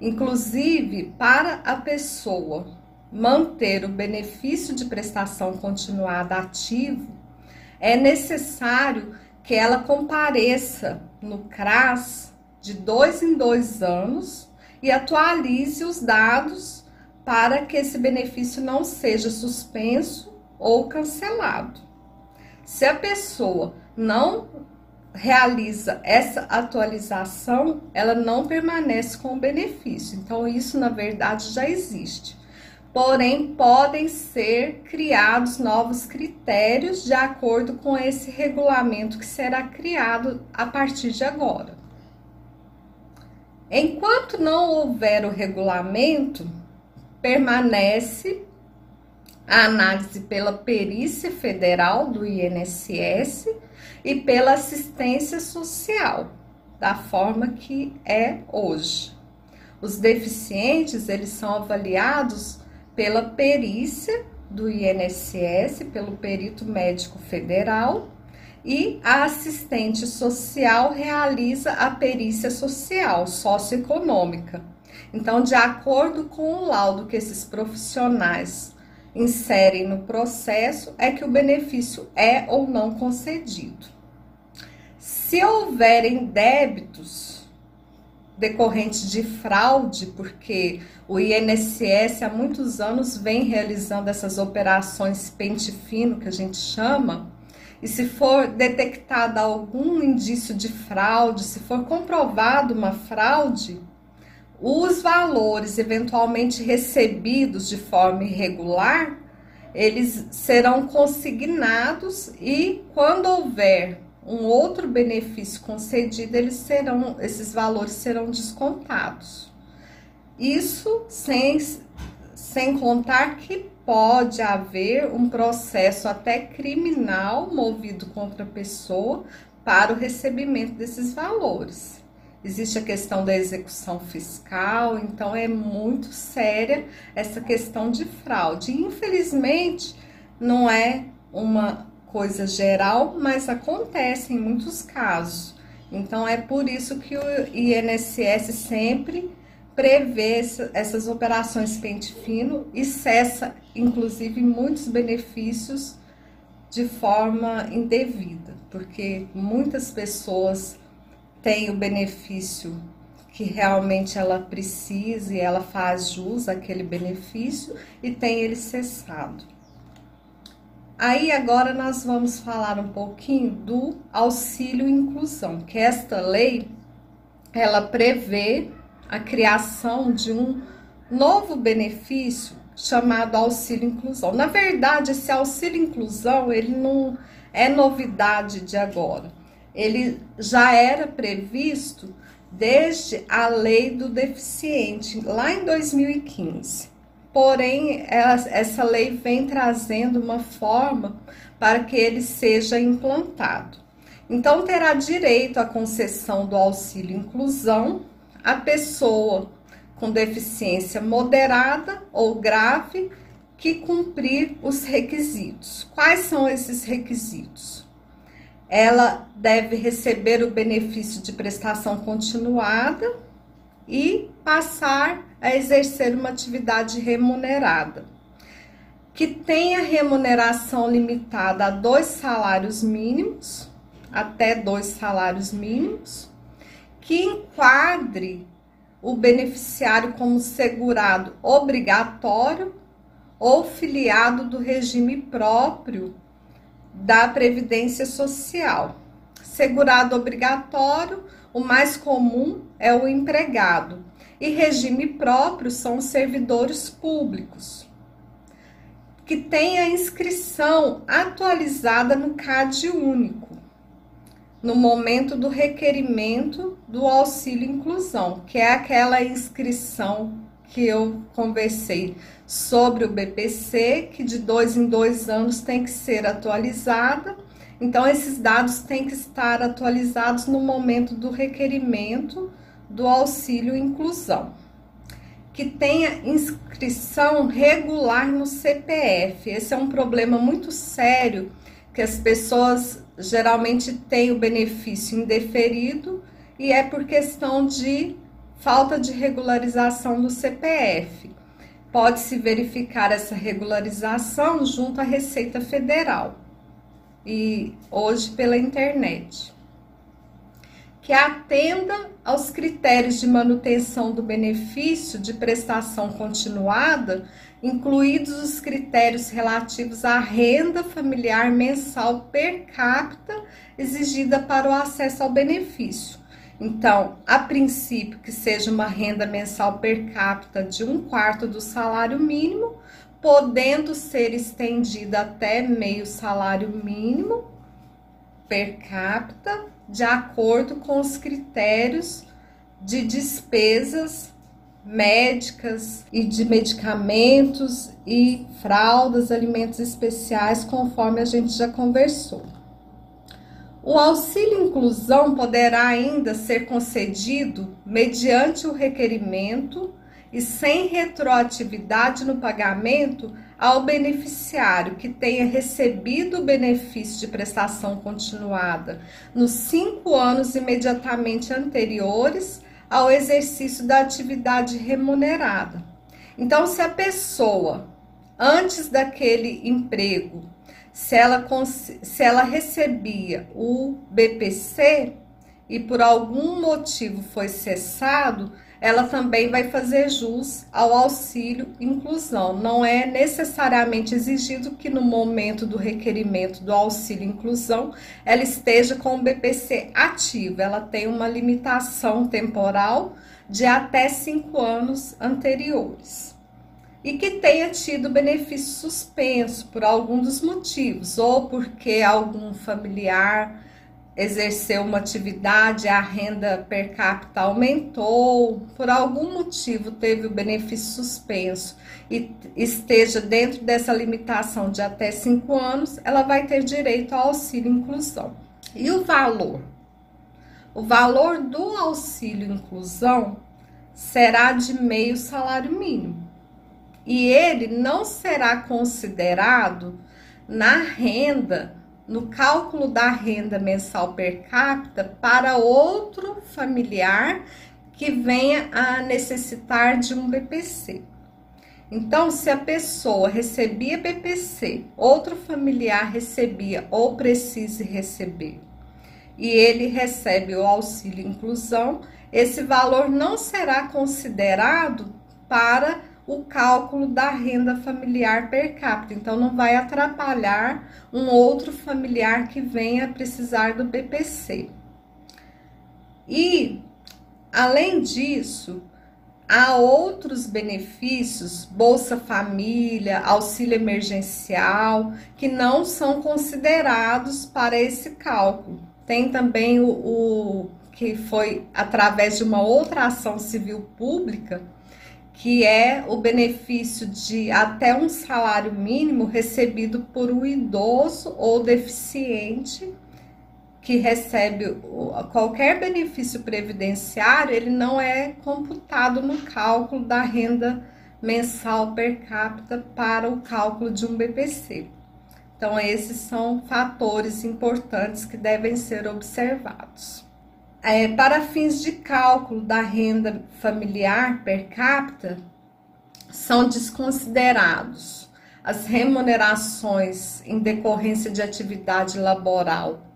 Inclusive, 0.00 1.14
para 1.18 1.60
a 1.64 1.76
pessoa 1.76 2.66
manter 3.12 3.84
o 3.84 3.88
benefício 3.88 4.74
de 4.74 4.84
prestação 4.84 5.56
continuada 5.56 6.36
ativo, 6.36 7.08
é 7.80 7.96
necessário 7.96 9.16
que 9.42 9.54
ela 9.54 9.82
compareça 9.82 11.02
no 11.20 11.38
CRAS 11.44 12.32
de 12.60 12.74
dois 12.74 13.22
em 13.22 13.36
dois 13.36 13.82
anos 13.82 14.48
e 14.82 14.90
atualize 14.90 15.84
os 15.84 16.00
dados 16.00 16.84
para 17.24 17.64
que 17.66 17.76
esse 17.76 17.98
benefício 17.98 18.62
não 18.62 18.84
seja 18.84 19.30
suspenso 19.30 20.32
ou 20.58 20.88
cancelado. 20.88 21.80
Se 22.64 22.84
a 22.84 22.94
pessoa 22.94 23.74
não 23.96 24.48
realiza 25.12 26.00
essa 26.04 26.42
atualização, 26.42 27.82
ela 27.92 28.14
não 28.14 28.46
permanece 28.46 29.18
com 29.18 29.34
o 29.34 29.40
benefício. 29.40 30.18
Então, 30.18 30.46
isso 30.46 30.78
na 30.78 30.88
verdade 30.88 31.50
já 31.50 31.68
existe. 31.68 32.38
Porém, 32.92 33.54
podem 33.54 34.08
ser 34.08 34.82
criados 34.84 35.58
novos 35.58 36.06
critérios 36.06 37.04
de 37.04 37.14
acordo 37.14 37.74
com 37.74 37.96
esse 37.96 38.30
regulamento 38.30 39.18
que 39.18 39.26
será 39.26 39.64
criado 39.64 40.42
a 40.52 40.66
partir 40.66 41.12
de 41.12 41.22
agora. 41.22 41.78
Enquanto 43.70 44.38
não 44.38 44.70
houver 44.70 45.24
o 45.24 45.30
regulamento, 45.30 46.50
permanece 47.22 48.44
a 49.46 49.66
análise 49.66 50.20
pela 50.20 50.52
perícia 50.52 51.30
federal 51.30 52.08
do 52.08 52.26
INSS 52.26 53.48
e 54.04 54.14
pela 54.14 54.52
assistência 54.52 55.40
social, 55.40 56.32
da 56.78 56.94
forma 56.94 57.48
que 57.48 57.92
é 58.04 58.38
hoje. 58.50 59.12
Os 59.80 59.98
deficientes, 59.98 61.08
eles 61.08 61.30
são 61.30 61.54
avaliados 61.54 62.60
pela 62.94 63.22
perícia 63.22 64.24
do 64.50 64.68
INSS, 64.68 65.84
pelo 65.92 66.16
perito 66.16 66.64
médico 66.64 67.18
federal, 67.18 68.08
e 68.64 69.00
a 69.02 69.24
assistente 69.24 70.06
social 70.06 70.92
realiza 70.92 71.72
a 71.72 71.90
perícia 71.90 72.50
social, 72.50 73.26
socioeconômica. 73.26 74.62
Então, 75.12 75.42
de 75.42 75.54
acordo 75.54 76.24
com 76.24 76.54
o 76.54 76.66
laudo 76.66 77.06
que 77.06 77.16
esses 77.16 77.44
profissionais 77.44 78.69
inserem 79.14 79.88
no 79.88 80.00
processo 80.00 80.94
é 80.98 81.10
que 81.10 81.24
o 81.24 81.30
benefício 81.30 82.08
é 82.14 82.44
ou 82.48 82.66
não 82.66 82.94
concedido. 82.94 83.86
Se 84.98 85.42
houverem 85.44 86.26
débitos 86.26 87.40
decorrentes 88.40 89.10
de 89.10 89.22
fraude, 89.22 90.06
porque 90.06 90.80
o 91.06 91.20
INSS 91.20 92.22
há 92.22 92.28
muitos 92.30 92.80
anos 92.80 93.16
vem 93.16 93.44
realizando 93.44 94.08
essas 94.08 94.38
operações 94.38 95.28
pente 95.28 95.70
fino, 95.70 96.18
que 96.18 96.26
a 96.26 96.32
gente 96.32 96.56
chama, 96.56 97.30
e 97.82 97.88
se 97.88 98.06
for 98.06 98.46
detectada 98.46 99.40
algum 99.40 100.02
indício 100.02 100.54
de 100.54 100.68
fraude, 100.68 101.44
se 101.44 101.60
for 101.60 101.84
comprovado 101.84 102.74
uma 102.74 102.92
fraude, 102.92 103.80
os 104.60 105.00
valores 105.00 105.78
eventualmente 105.78 106.62
recebidos 106.62 107.68
de 107.68 107.76
forma 107.76 108.24
irregular, 108.24 109.18
eles 109.74 110.26
serão 110.30 110.86
consignados 110.86 112.32
e 112.40 112.84
quando 112.92 113.26
houver 113.26 114.00
um 114.26 114.44
outro 114.44 114.86
benefício 114.86 115.62
concedido, 115.62 116.36
eles 116.36 116.54
serão, 116.54 117.16
esses 117.20 117.54
valores 117.54 117.92
serão 117.92 118.30
descontados. 118.30 119.50
Isso 120.38 121.04
sem, 121.08 121.58
sem 122.34 122.78
contar 122.78 123.36
que 123.36 123.70
pode 123.84 124.42
haver 124.42 125.10
um 125.12 125.28
processo 125.28 126.06
até 126.06 126.38
criminal 126.38 127.52
movido 127.52 128.06
contra 128.06 128.44
a 128.44 128.48
pessoa 128.48 129.24
para 129.64 129.92
o 129.92 129.96
recebimento 129.96 130.72
desses 130.72 131.14
valores. 131.14 131.99
Existe 132.42 132.78
a 132.78 132.82
questão 132.82 133.24
da 133.24 133.36
execução 133.36 134.00
fiscal, 134.00 134.98
então 134.98 135.36
é 135.36 135.46
muito 135.46 136.06
séria 136.06 136.86
essa 137.14 137.40
questão 137.40 137.90
de 137.90 138.06
fraude. 138.06 138.72
Infelizmente, 138.72 139.94
não 140.40 140.68
é 140.70 141.04
uma 141.30 141.86
coisa 142.06 142.46
geral, 142.46 143.16
mas 143.20 143.48
acontece 143.48 144.32
em 144.32 144.38
muitos 144.38 144.80
casos. 144.80 145.54
Então 145.92 146.26
é 146.26 146.38
por 146.38 146.66
isso 146.66 146.98
que 146.98 147.16
o 147.16 147.22
INSS 147.52 148.54
sempre 148.54 149.30
prevê 149.76 150.40
essas 150.72 151.08
operações 151.08 151.76
pente 151.76 152.14
fino 152.24 152.66
e 152.72 152.84
cessa, 152.84 153.54
inclusive, 153.74 154.40
muitos 154.40 154.88
benefícios 154.88 155.96
de 156.70 156.88
forma 156.88 157.68
indevida, 157.72 158.54
porque 158.70 159.26
muitas 159.34 159.90
pessoas 159.90 160.78
têm 161.42 161.70
o 161.70 161.76
benefício 161.76 162.76
que 163.32 163.44
realmente 163.44 164.18
ela 164.18 164.38
precisa 164.38 165.32
e 165.32 165.40
ela 165.40 165.62
faz 165.62 166.10
jus 166.10 166.48
àquele 166.48 166.82
benefício 166.82 167.74
e 168.02 168.10
tem 168.10 168.40
ele 168.40 168.56
cessado. 168.56 169.44
Aí 170.98 171.32
agora 171.32 171.72
nós 171.72 172.04
vamos 172.04 172.40
falar 172.40 172.78
um 172.78 172.88
pouquinho 172.88 173.52
do 173.52 173.96
auxílio 174.12 174.86
inclusão, 174.86 175.60
que 175.60 175.78
esta 175.78 176.20
lei 176.20 176.68
ela 177.54 177.82
prevê 177.82 178.68
a 179.08 179.18
criação 179.18 180.12
de 180.12 180.30
um 180.30 180.60
novo 181.10 181.56
benefício 181.56 182.54
chamado 182.76 183.34
auxílio 183.34 183.88
inclusão. 183.88 184.32
Na 184.34 184.46
verdade, 184.46 185.12
esse 185.12 185.32
auxílio 185.32 185.82
inclusão, 185.82 186.52
ele 186.52 186.76
não 186.76 187.16
é 187.52 187.68
novidade 187.68 188.60
de 188.60 188.76
agora. 188.76 189.32
Ele 189.74 190.20
já 190.38 190.72
era 190.72 191.06
previsto 191.06 192.14
desde 192.50 193.24
a 193.28 193.48
lei 193.48 193.90
do 193.90 194.08
deficiente, 194.08 195.20
lá 195.20 195.52
em 195.52 195.64
2015. 195.64 196.88
Porém, 197.32 198.04
essa 198.08 198.82
lei 198.82 199.16
vem 199.16 199.46
trazendo 199.46 200.20
uma 200.20 200.40
forma 200.40 201.20
para 201.58 201.84
que 201.84 201.96
ele 201.96 202.22
seja 202.22 202.80
implantado. 202.80 203.78
Então, 204.28 204.64
terá 204.64 204.94
direito 204.94 205.58
à 205.58 205.64
concessão 205.64 206.46
do 206.46 206.56
auxílio 206.56 207.16
inclusão 207.16 208.02
a 208.42 208.54
pessoa 208.54 209.50
com 209.96 210.10
deficiência 210.10 211.00
moderada 211.00 212.02
ou 212.12 212.36
grave 212.36 213.10
que 213.56 213.74
cumprir 213.74 214.56
os 214.62 214.84
requisitos. 214.84 215.86
Quais 215.94 216.20
são 216.20 216.48
esses 216.48 216.84
requisitos? 216.84 217.86
Ela 218.70 219.28
deve 219.34 219.74
receber 219.74 220.44
o 220.44 220.50
benefício 220.52 221.20
de 221.20 221.32
prestação 221.32 221.98
continuada 221.98 223.04
e 223.88 224.30
passar 224.44 225.26
a 225.40 225.56
exercer 225.56 226.14
uma 226.14 226.28
atividade 226.28 227.00
remunerada, 227.00 228.04
que 229.12 229.26
tenha 229.26 229.82
remuneração 229.82 230.88
limitada 230.88 231.66
a 231.66 231.70
dois 231.70 232.06
salários 232.06 232.80
mínimos, 232.80 233.68
até 234.12 234.54
dois 234.54 234.86
salários 234.86 235.52
mínimos, 235.52 236.30
que 237.00 237.24
enquadre 237.24 238.46
o 239.02 239.16
beneficiário 239.16 240.12
como 240.12 240.38
segurado 240.38 241.34
obrigatório 241.42 242.72
ou 243.36 243.64
filiado 243.64 244.44
do 244.44 244.58
regime 244.58 245.16
próprio 245.16 246.14
da 246.92 247.28
Previdência 247.28 248.06
Social. 248.06 248.96
Segurado 249.42 250.16
obrigatório, 250.16 251.24
o 251.52 251.60
mais 251.60 251.96
comum 251.96 252.62
é 252.78 252.94
o 252.94 253.06
empregado, 253.06 254.04
e 254.40 254.50
regime 254.50 255.06
próprio 255.06 255.70
são 255.70 255.98
os 255.98 256.04
servidores 256.04 256.88
públicos, 256.88 257.88
que 259.26 259.36
tem 259.36 259.78
a 259.78 259.88
inscrição 259.88 261.02
atualizada 261.06 262.16
no 262.16 262.34
CAD 262.34 262.88
único 262.88 263.50
no 264.62 264.74
momento 264.74 265.36
do 265.36 265.48
requerimento 265.48 266.78
do 266.86 267.06
auxílio 267.06 267.70
inclusão, 267.70 268.42
que 268.46 268.58
é 268.58 268.74
aquela 268.74 269.22
inscrição 269.22 270.49
que 270.70 270.86
eu 270.86 271.22
conversei 271.34 272.16
sobre 272.46 273.04
o 273.04 273.12
BPC, 273.12 274.08
que 274.12 274.24
de 274.24 274.38
dois 274.38 274.76
em 274.76 274.86
dois 274.86 275.28
anos 275.28 275.60
tem 275.60 275.84
que 275.84 275.90
ser 275.90 276.26
atualizada. 276.26 277.36
Então, 277.80 278.06
esses 278.06 278.38
dados 278.38 278.80
têm 278.80 279.06
que 279.06 279.14
estar 279.14 279.62
atualizados 279.62 280.46
no 280.46 280.60
momento 280.60 281.14
do 281.14 281.30
requerimento 281.30 282.50
do 282.88 283.06
auxílio 283.06 283.76
inclusão. 283.76 284.54
Que 285.52 285.64
tenha 285.64 286.22
inscrição 286.24 287.46
regular 287.46 288.28
no 288.28 288.46
CPF. 288.46 289.50
Esse 289.50 289.74
é 289.74 289.76
um 289.76 289.88
problema 289.88 290.38
muito 290.38 290.70
sério 290.70 291.50
que 291.92 292.00
as 292.00 292.18
pessoas 292.18 293.02
geralmente 293.18 293.92
têm 293.92 294.30
o 294.30 294.38
benefício 294.38 295.18
indeferido 295.18 296.22
e 296.58 296.72
é 296.72 296.82
por 296.82 297.04
questão 297.04 297.66
de 297.66 298.16
falta 298.60 299.00
de 299.00 299.12
regularização 299.12 300.20
do 300.20 300.30
CPF. 300.30 301.30
Pode-se 301.90 302.38
verificar 302.38 303.10
essa 303.10 303.34
regularização 303.34 304.64
junto 304.64 305.00
à 305.00 305.04
Receita 305.04 305.60
Federal 305.60 306.38
e 307.26 307.74
hoje 307.90 308.30
pela 308.30 308.56
internet. 308.56 309.52
Que 311.02 311.12
atenda 311.12 312.10
aos 312.24 312.50
critérios 312.50 313.18
de 313.18 313.26
manutenção 313.26 314.12
do 314.12 314.22
benefício 314.22 315.18
de 315.18 315.34
prestação 315.34 316.12
continuada 316.12 317.26
incluídos 317.62 318.42
os 318.42 318.60
critérios 318.60 319.30
relativos 319.30 320.04
à 320.04 320.18
renda 320.18 320.84
familiar 320.84 321.50
mensal 321.50 322.28
per 322.30 322.66
capita 322.66 323.42
exigida 323.76 324.38
para 324.38 324.68
o 324.68 324.72
acesso 324.72 325.22
ao 325.22 325.30
benefício. 325.30 326.19
Então, 326.60 327.16
a 327.26 327.38
princípio, 327.38 328.18
que 328.18 328.30
seja 328.30 328.70
uma 328.70 328.86
renda 328.86 329.24
mensal 329.24 329.78
per 329.78 330.12
capita 330.12 330.62
de 330.62 330.84
um 330.84 331.02
quarto 331.02 331.48
do 331.48 331.60
salário 331.60 332.20
mínimo, 332.20 332.76
podendo 333.22 333.94
ser 333.94 334.34
estendida 334.34 335.20
até 335.20 335.62
meio 335.62 336.04
salário 336.04 336.68
mínimo 336.84 337.44
per 338.46 338.76
capita, 338.78 339.66
de 339.88 340.04
acordo 340.04 340.76
com 340.76 341.00
os 341.00 341.16
critérios 341.16 342.24
de 342.82 343.06
despesas 343.06 344.30
médicas 344.84 346.04
e 346.12 346.24
de 346.24 346.44
medicamentos 346.44 347.90
e 348.06 348.46
fraldas, 348.60 349.30
alimentos 349.30 349.78
especiais, 349.78 350.64
conforme 350.64 351.20
a 351.20 351.24
gente 351.24 351.52
já 351.52 351.68
conversou. 351.68 352.42
O 353.82 353.98
auxílio 353.98 354.66
inclusão 354.66 355.34
poderá 355.34 355.86
ainda 355.86 356.34
ser 356.34 356.66
concedido 356.66 357.76
mediante 357.84 358.66
o 358.66 358.72
requerimento 358.72 359.94
e 360.30 360.40
sem 360.42 360.86
retroatividade 360.88 362.24
no 362.24 362.36
pagamento 362.36 363.34
ao 363.58 363.82
beneficiário 363.82 364.96
que 364.96 365.08
tenha 365.08 365.46
recebido 365.46 366.38
o 366.38 366.44
benefício 366.44 367.18
de 367.20 367.28
prestação 367.28 367.96
continuada 367.96 369.00
nos 369.34 369.50
cinco 369.50 370.14
anos 370.14 370.54
imediatamente 370.54 371.52
anteriores 371.52 372.62
ao 372.88 373.10
exercício 373.10 373.86
da 373.86 374.00
atividade 374.00 374.76
remunerada. 374.76 375.82
Então, 376.36 376.66
se 376.66 376.82
a 376.82 376.88
pessoa, 376.88 377.88
antes 378.38 378.88
daquele 378.88 379.66
emprego, 379.68 380.42
se 380.92 381.14
ela, 381.16 381.46
se 381.64 382.22
ela 382.22 382.42
recebia 382.42 383.48
o 383.54 383.98
BPC 384.10 385.14
e 385.68 385.78
por 385.78 386.02
algum 386.02 386.60
motivo 386.60 387.22
foi 387.22 387.48
cessado, 387.48 388.52
ela 388.80 389.04
também 389.04 389.50
vai 389.50 389.64
fazer 389.64 390.08
jus 390.08 390.66
ao 390.72 390.94
auxílio 390.94 391.68
inclusão. 391.78 392.56
Não 392.56 392.84
é 392.84 393.06
necessariamente 393.06 394.14
exigido 394.14 394.72
que 394.72 394.88
no 394.88 395.02
momento 395.02 395.66
do 395.66 395.76
requerimento 395.76 396.64
do 396.64 396.72
auxílio 396.72 397.28
inclusão 397.28 397.92
ela 398.24 398.42
esteja 398.42 398.96
com 398.96 399.16
o 399.16 399.22
BPC 399.22 399.90
ativo. 399.94 400.62
Ela 400.62 400.80
tem 400.80 401.06
uma 401.06 401.28
limitação 401.28 402.26
temporal 402.26 403.16
de 403.48 403.66
até 403.66 404.08
cinco 404.08 404.60
anos 404.60 405.14
anteriores. 405.20 406.29
E 407.02 407.16
que 407.16 407.30
tenha 407.32 407.70
tido 407.70 408.10
benefício 408.10 408.74
suspenso 408.74 409.68
por 409.68 409.82
algum 409.82 410.20
dos 410.20 410.42
motivos, 410.42 411.16
ou 411.16 411.48
porque 411.48 412.02
algum 412.02 412.52
familiar 412.52 413.64
exerceu 414.16 414.82
uma 414.82 414.98
atividade, 414.98 415.88
a 415.88 415.98
renda 415.98 416.66
per 416.68 416.94
capita 416.94 417.40
aumentou, 417.40 418.60
por 418.76 418.90
algum 418.90 419.32
motivo 419.32 419.90
teve 419.92 420.26
o 420.26 420.30
benefício 420.30 421.02
suspenso 421.02 421.76
e 422.10 422.30
esteja 422.54 423.18
dentro 423.18 423.62
dessa 423.62 423.94
limitação 423.94 424.70
de 424.70 424.82
até 424.82 425.10
cinco 425.10 425.56
anos, 425.56 425.98
ela 426.04 426.22
vai 426.22 426.46
ter 426.46 426.62
direito 426.62 427.14
ao 427.14 427.28
auxílio 427.28 427.72
inclusão. 427.72 428.36
E 428.74 428.90
o 428.90 429.04
valor? 429.04 429.62
O 430.74 430.82
valor 430.82 431.38
do 431.38 431.76
auxílio 431.76 432.52
inclusão 432.52 433.38
será 433.94 434.52
de 434.52 434.74
meio 434.74 435.16
salário 435.16 435.72
mínimo. 435.72 436.19
E 437.10 437.26
ele 437.26 437.66
não 437.66 438.04
será 438.04 438.58
considerado 438.58 439.98
na 440.46 440.76
renda 440.76 441.74
no 442.06 442.28
cálculo 442.28 442.86
da 442.86 443.10
renda 443.10 443.58
mensal 443.58 444.14
per 444.14 444.44
capita 444.48 445.16
para 445.20 445.56
outro 445.56 446.40
familiar 446.54 447.44
que 447.94 448.12
venha 448.12 448.68
a 448.70 449.02
necessitar 449.02 449.98
de 449.98 450.14
um 450.14 450.30
BPC. 450.30 451.02
Então, 451.90 452.30
se 452.30 452.48
a 452.48 452.56
pessoa 452.56 453.28
recebia 453.28 453.98
BPC, 453.98 454.84
outro 454.96 455.34
familiar 455.34 456.12
recebia 456.12 456.86
ou 456.92 457.16
precise 457.16 457.82
receber, 457.82 458.60
e 459.36 459.48
ele 459.48 459.88
recebe 459.88 460.54
o 460.54 460.64
auxílio 460.64 461.26
inclusão, 461.26 462.02
esse 462.32 462.62
valor 462.62 463.08
não 463.08 463.36
será 463.36 463.88
considerado 463.88 465.12
para 465.48 466.08
o 466.30 466.44
cálculo 466.44 467.08
da 467.08 467.30
renda 467.30 467.74
familiar 467.78 468.50
per 468.50 468.78
capita. 468.78 469.12
Então, 469.14 469.36
não 469.36 469.56
vai 469.56 469.74
atrapalhar 469.74 470.88
um 471.12 471.26
outro 471.26 471.72
familiar 471.72 472.46
que 472.46 472.60
venha 472.60 473.08
precisar 473.08 473.74
do 473.74 473.84
BPC. 473.84 474.70
E, 476.28 476.80
além 477.52 478.00
disso, 478.00 478.80
há 479.48 479.74
outros 479.74 480.46
benefícios, 480.46 481.64
Bolsa 481.64 482.16
Família, 482.16 483.18
auxílio 483.18 483.74
emergencial, 483.74 485.12
que 485.36 485.48
não 485.48 485.84
são 485.84 486.22
considerados 486.22 487.44
para 487.44 487.76
esse 487.76 488.10
cálculo. 488.10 488.78
Tem 489.04 489.30
também 489.30 489.80
o, 489.80 489.88
o 489.88 490.70
que 490.92 491.16
foi 491.16 491.66
através 491.74 492.36
de 492.36 492.44
uma 492.44 492.62
outra 492.62 493.06
ação 493.06 493.36
civil 493.36 493.90
pública 493.96 494.62
que 495.40 495.64
é 495.64 496.04
o 496.06 496.18
benefício 496.18 497.06
de 497.06 497.50
até 497.50 497.96
um 497.96 498.10
salário 498.10 498.74
mínimo 498.74 499.24
recebido 499.24 500.00
por 500.12 500.30
um 500.30 500.44
idoso 500.44 501.34
ou 501.38 501.62
deficiente 501.62 502.92
que 503.80 503.96
recebe 503.96 504.76
qualquer 505.32 505.80
benefício 505.80 506.40
previdenciário, 506.40 507.54
ele 507.54 507.70
não 507.70 507.98
é 507.98 508.34
computado 508.44 509.22
no 509.22 509.38
cálculo 509.38 510.04
da 510.04 510.20
renda 510.20 510.84
mensal 511.22 511.94
per 511.94 512.20
capita 512.26 512.84
para 512.94 513.26
o 513.26 513.40
cálculo 513.40 513.90
de 513.90 514.04
um 514.04 514.14
BPC. 514.14 514.88
Então, 515.56 515.80
esses 515.80 516.18
são 516.18 516.60
fatores 516.68 517.44
importantes 517.44 518.26
que 518.26 518.36
devem 518.36 518.76
ser 518.76 519.08
observados. 519.08 520.22
É, 520.82 521.08
para 521.08 521.42
fins 521.42 521.82
de 521.82 521.92
cálculo 521.92 522.62
da 522.62 522.80
renda 522.80 523.44
familiar 523.60 524.42
per 524.42 524.68
capita, 524.68 525.36
são 526.30 526.68
desconsiderados 526.68 528.30
as 528.64 528.86
remunerações 528.86 530.42
em 530.46 530.58
decorrência 530.58 531.30
de 531.30 531.42
atividade 531.42 532.18
laboral, 532.18 533.06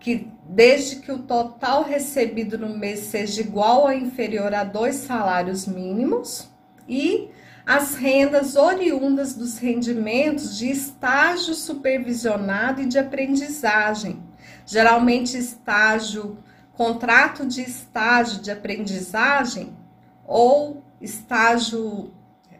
que 0.00 0.28
desde 0.44 0.96
que 0.96 1.12
o 1.12 1.20
total 1.20 1.84
recebido 1.84 2.58
no 2.58 2.76
mês 2.76 3.00
seja 3.00 3.42
igual 3.42 3.82
ou 3.82 3.92
inferior 3.92 4.52
a 4.52 4.64
dois 4.64 4.96
salários 4.96 5.66
mínimos, 5.66 6.48
e 6.88 7.28
as 7.66 7.94
rendas 7.96 8.56
oriundas 8.56 9.34
dos 9.34 9.58
rendimentos 9.58 10.56
de 10.56 10.70
estágio 10.70 11.54
supervisionado 11.54 12.80
e 12.80 12.86
de 12.86 12.98
aprendizagem, 12.98 14.22
geralmente 14.64 15.36
estágio 15.36 16.38
contrato 16.78 17.44
de 17.44 17.60
estágio 17.60 18.40
de 18.40 18.52
aprendizagem 18.52 19.76
ou 20.24 20.80
estágio 21.00 22.12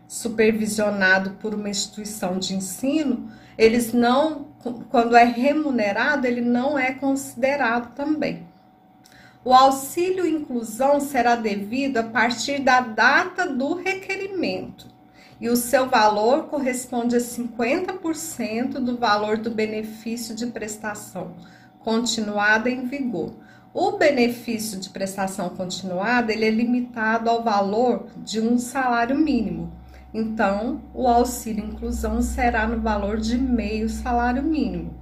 supervisionado 0.09 1.37
por 1.41 1.55
uma 1.55 1.69
instituição 1.69 2.37
de 2.37 2.57
ensino, 2.57 3.31
eles 3.57 3.93
não, 3.93 4.49
quando 4.91 5.15
é 5.15 5.23
remunerado, 5.23 6.27
ele 6.27 6.41
não 6.41 6.77
é 6.77 6.93
considerado 6.93 7.95
também. 7.95 8.45
O 9.45 9.55
auxílio 9.55 10.27
inclusão 10.27 10.99
será 10.99 11.37
devido 11.37 11.99
a 11.99 12.03
partir 12.03 12.59
da 12.61 12.81
data 12.81 13.47
do 13.47 13.75
requerimento 13.75 14.89
e 15.41 15.49
o 15.49 15.55
seu 15.55 15.89
valor 15.89 16.49
corresponde 16.49 17.15
a 17.15 17.21
50% 17.21 18.81
do 18.81 18.97
valor 18.97 19.37
do 19.37 19.53
benefício 19.53 20.35
de 20.35 20.49
prestação 20.49 21.37
continuada 21.79 22.69
em 22.69 22.85
vigor 22.85 23.47
o 23.81 23.97
benefício 23.97 24.81
de 24.81 24.91
prestação 24.91 25.51
continuada 25.51 26.33
ele 26.33 26.45
é 26.45 26.51
limitado 26.51 27.31
ao 27.31 27.45
valor 27.45 28.09
de 28.17 28.41
um 28.41 28.59
salário 28.59 29.17
mínimo. 29.17 29.73
Então, 30.13 30.83
o 30.93 31.07
auxílio 31.07 31.65
inclusão 31.65 32.21
será 32.21 32.67
no 32.67 32.81
valor 32.81 33.19
de 33.19 33.39
meio 33.39 33.89
salário 33.89 34.43
mínimo. 34.43 34.93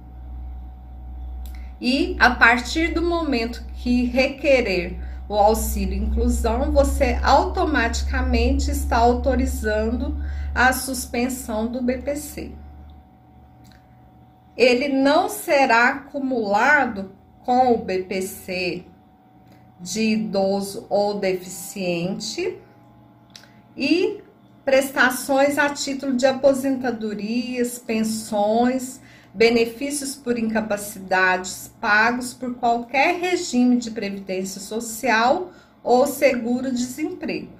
E 1.81 2.15
a 2.19 2.29
partir 2.29 2.93
do 2.93 3.01
momento 3.01 3.65
que 3.73 4.05
requerer 4.05 4.99
o 5.27 5.33
auxílio 5.33 5.97
inclusão, 5.97 6.71
você 6.71 7.19
automaticamente 7.23 8.69
está 8.69 8.97
autorizando 8.97 10.23
a 10.53 10.71
suspensão 10.71 11.65
do 11.65 11.81
BPC. 11.81 12.51
Ele 14.55 14.87
não 14.87 15.29
será 15.29 15.89
acumulado 15.89 17.16
com 17.47 17.71
o 17.71 17.77
BPC 17.77 18.83
de 19.79 20.01
idoso 20.01 20.85
ou 20.89 21.17
deficiente 21.17 22.57
e 23.77 24.21
prestações 24.65 25.57
a 25.57 25.69
título 25.69 26.17
de 26.17 26.25
aposentadorias, 26.25 27.79
pensões, 27.79 28.99
benefícios 29.33 30.13
por 30.13 30.37
incapacidades 30.37 31.71
pagos 31.79 32.33
por 32.33 32.55
qualquer 32.55 33.17
regime 33.17 33.77
de 33.77 33.91
previdência 33.91 34.59
social 34.59 35.53
ou 35.81 36.05
seguro-desemprego. 36.05 37.53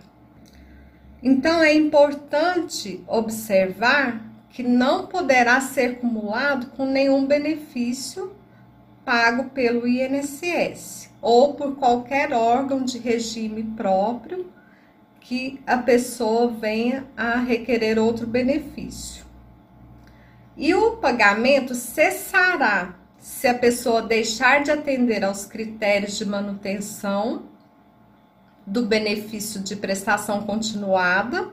Então 1.23 1.63
é 1.63 1.73
importante 1.73 3.02
observar 3.08 4.21
que 4.50 4.63
não 4.63 5.08
poderá 5.08 5.62
ser 5.62 5.91
acumulado 5.91 6.71
com 6.71 6.86
nenhum 6.86 7.26
benefício 7.26 8.36
pago 9.08 9.46
pelo 9.52 9.88
INSS 9.88 11.10
ou 11.22 11.54
por 11.54 11.78
qualquer 11.78 12.34
órgão 12.34 12.84
de 12.84 12.98
regime 12.98 13.63
próprio 13.63 14.52
que 15.22 15.62
a 15.65 15.78
pessoa 15.78 16.50
venha 16.50 17.08
a 17.15 17.38
requerer 17.38 17.98
outro 17.98 18.28
benefício. 18.28 19.24
E 20.58 20.76
o 20.76 20.98
pagamento 20.98 21.74
cessará 21.74 22.96
se 23.17 23.48
a 23.48 23.54
pessoa 23.54 24.02
deixar 24.02 24.62
de 24.62 24.72
atender 24.72 25.24
aos 25.24 25.46
critérios 25.46 26.17
de 26.17 26.26
manutenção 26.26 27.43
do 28.65 28.86
benefício 28.86 29.62
de 29.62 29.78
prestação 29.78 30.41
continuada 30.43 31.48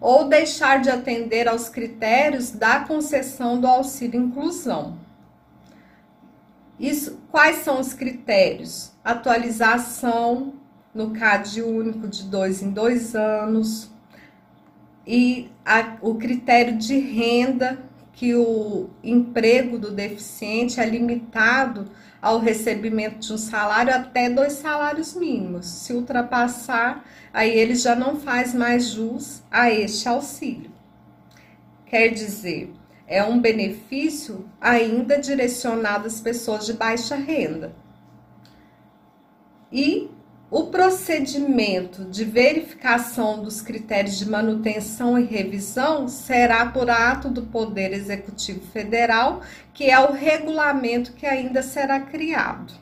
ou 0.00 0.28
deixar 0.28 0.80
de 0.80 0.90
atender 0.90 1.46
aos 1.46 1.68
critérios 1.68 2.50
da 2.50 2.80
concessão 2.80 3.60
do 3.60 3.68
auxílio 3.68 4.20
inclusão. 4.20 5.01
Isso, 6.82 7.20
quais 7.30 7.58
são 7.58 7.78
os 7.78 7.94
critérios? 7.94 8.90
Atualização 9.04 10.54
no 10.92 11.12
CAD 11.12 11.62
único 11.62 12.08
de 12.08 12.24
dois 12.24 12.60
em 12.60 12.70
dois 12.70 13.14
anos 13.14 13.88
e 15.06 15.48
a, 15.64 15.96
o 16.00 16.16
critério 16.16 16.76
de 16.76 16.98
renda 16.98 17.78
que 18.12 18.34
o 18.34 18.90
emprego 19.02 19.78
do 19.78 19.92
deficiente 19.92 20.80
é 20.80 20.84
limitado 20.84 21.88
ao 22.20 22.40
recebimento 22.40 23.20
de 23.20 23.32
um 23.32 23.38
salário 23.38 23.94
até 23.94 24.28
dois 24.28 24.54
salários 24.54 25.14
mínimos. 25.14 25.66
Se 25.66 25.92
ultrapassar, 25.92 27.04
aí 27.32 27.56
ele 27.56 27.76
já 27.76 27.94
não 27.94 28.16
faz 28.16 28.52
mais 28.52 28.88
jus 28.88 29.44
a 29.48 29.70
este 29.70 30.08
auxílio. 30.08 30.72
Quer 31.86 32.08
dizer, 32.08 32.72
é 33.12 33.22
um 33.22 33.38
benefício 33.38 34.48
ainda 34.58 35.18
direcionado 35.18 36.06
às 36.06 36.18
pessoas 36.18 36.64
de 36.64 36.72
baixa 36.72 37.14
renda. 37.14 37.76
E 39.70 40.10
o 40.50 40.68
procedimento 40.68 42.06
de 42.06 42.24
verificação 42.24 43.42
dos 43.42 43.60
critérios 43.60 44.18
de 44.18 44.28
manutenção 44.28 45.18
e 45.18 45.24
revisão 45.24 46.08
será 46.08 46.66
por 46.66 46.88
ato 46.88 47.28
do 47.28 47.42
Poder 47.42 47.92
Executivo 47.92 48.60
Federal, 48.72 49.42
que 49.74 49.90
é 49.90 49.98
o 49.98 50.12
regulamento 50.12 51.12
que 51.12 51.26
ainda 51.26 51.62
será 51.62 52.00
criado. 52.00 52.72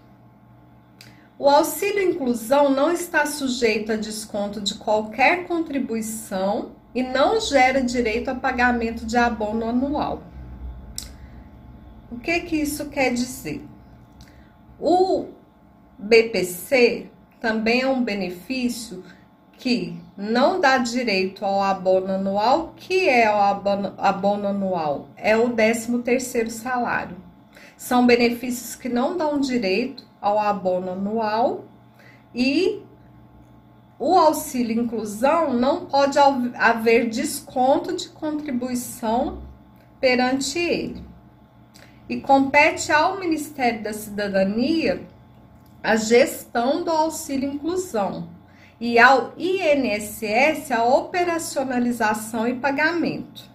O 1.37 1.49
auxílio 1.49 2.03
inclusão 2.03 2.71
não 2.71 2.93
está 2.93 3.27
sujeito 3.27 3.91
a 3.91 3.97
desconto 3.97 4.61
de 4.61 4.75
qualquer 4.75 5.47
contribuição 5.47 6.73
e 6.95 7.03
não 7.03 7.41
gera 7.41 7.83
direito 7.83 8.29
a 8.29 8.35
pagamento 8.35 9.07
de 9.07 9.17
abono 9.17 9.69
anual. 9.69 10.23
O 12.11 12.19
que 12.19 12.41
que 12.41 12.57
isso 12.57 12.87
quer 12.87 13.13
dizer? 13.13 13.65
O 14.79 15.27
BPC 15.99 17.09
também 17.41 17.83
é 17.83 17.89
um 17.89 18.03
benefício 18.03 19.05
que 19.53 19.95
não 20.17 20.59
dá 20.59 20.79
direito 20.79 21.45
ao 21.45 21.63
abono 21.63 22.13
anual. 22.15 22.73
que 22.77 23.09
é 23.09 23.31
o 23.31 23.37
abono, 23.37 23.95
abono 23.99 24.49
anual? 24.49 25.09
É 25.17 25.37
o 25.37 25.51
13 25.51 25.99
terceiro 25.99 26.51
salário. 26.51 27.17
São 27.77 28.07
benefícios 28.07 28.75
que 28.75 28.89
não 28.89 29.17
dão 29.17 29.39
direito 29.39 30.05
ao 30.21 30.39
abono 30.39 30.93
anual 30.93 31.65
e 32.35 32.83
o 34.01 34.17
auxílio 34.17 34.83
inclusão 34.83 35.53
não 35.53 35.85
pode 35.85 36.19
haver 36.55 37.11
desconto 37.11 37.95
de 37.95 38.09
contribuição 38.09 39.43
perante 40.01 40.59
ele. 40.59 41.05
E 42.09 42.19
compete 42.19 42.91
ao 42.91 43.21
Ministério 43.21 43.83
da 43.83 43.93
Cidadania 43.93 45.07
a 45.83 45.97
gestão 45.97 46.83
do 46.83 46.91
auxílio 46.91 47.53
inclusão 47.53 48.31
e 48.81 48.99
ao 48.99 49.35
INSS 49.37 50.73
a 50.73 50.83
operacionalização 50.83 52.49
e 52.49 52.55
pagamento. 52.55 53.50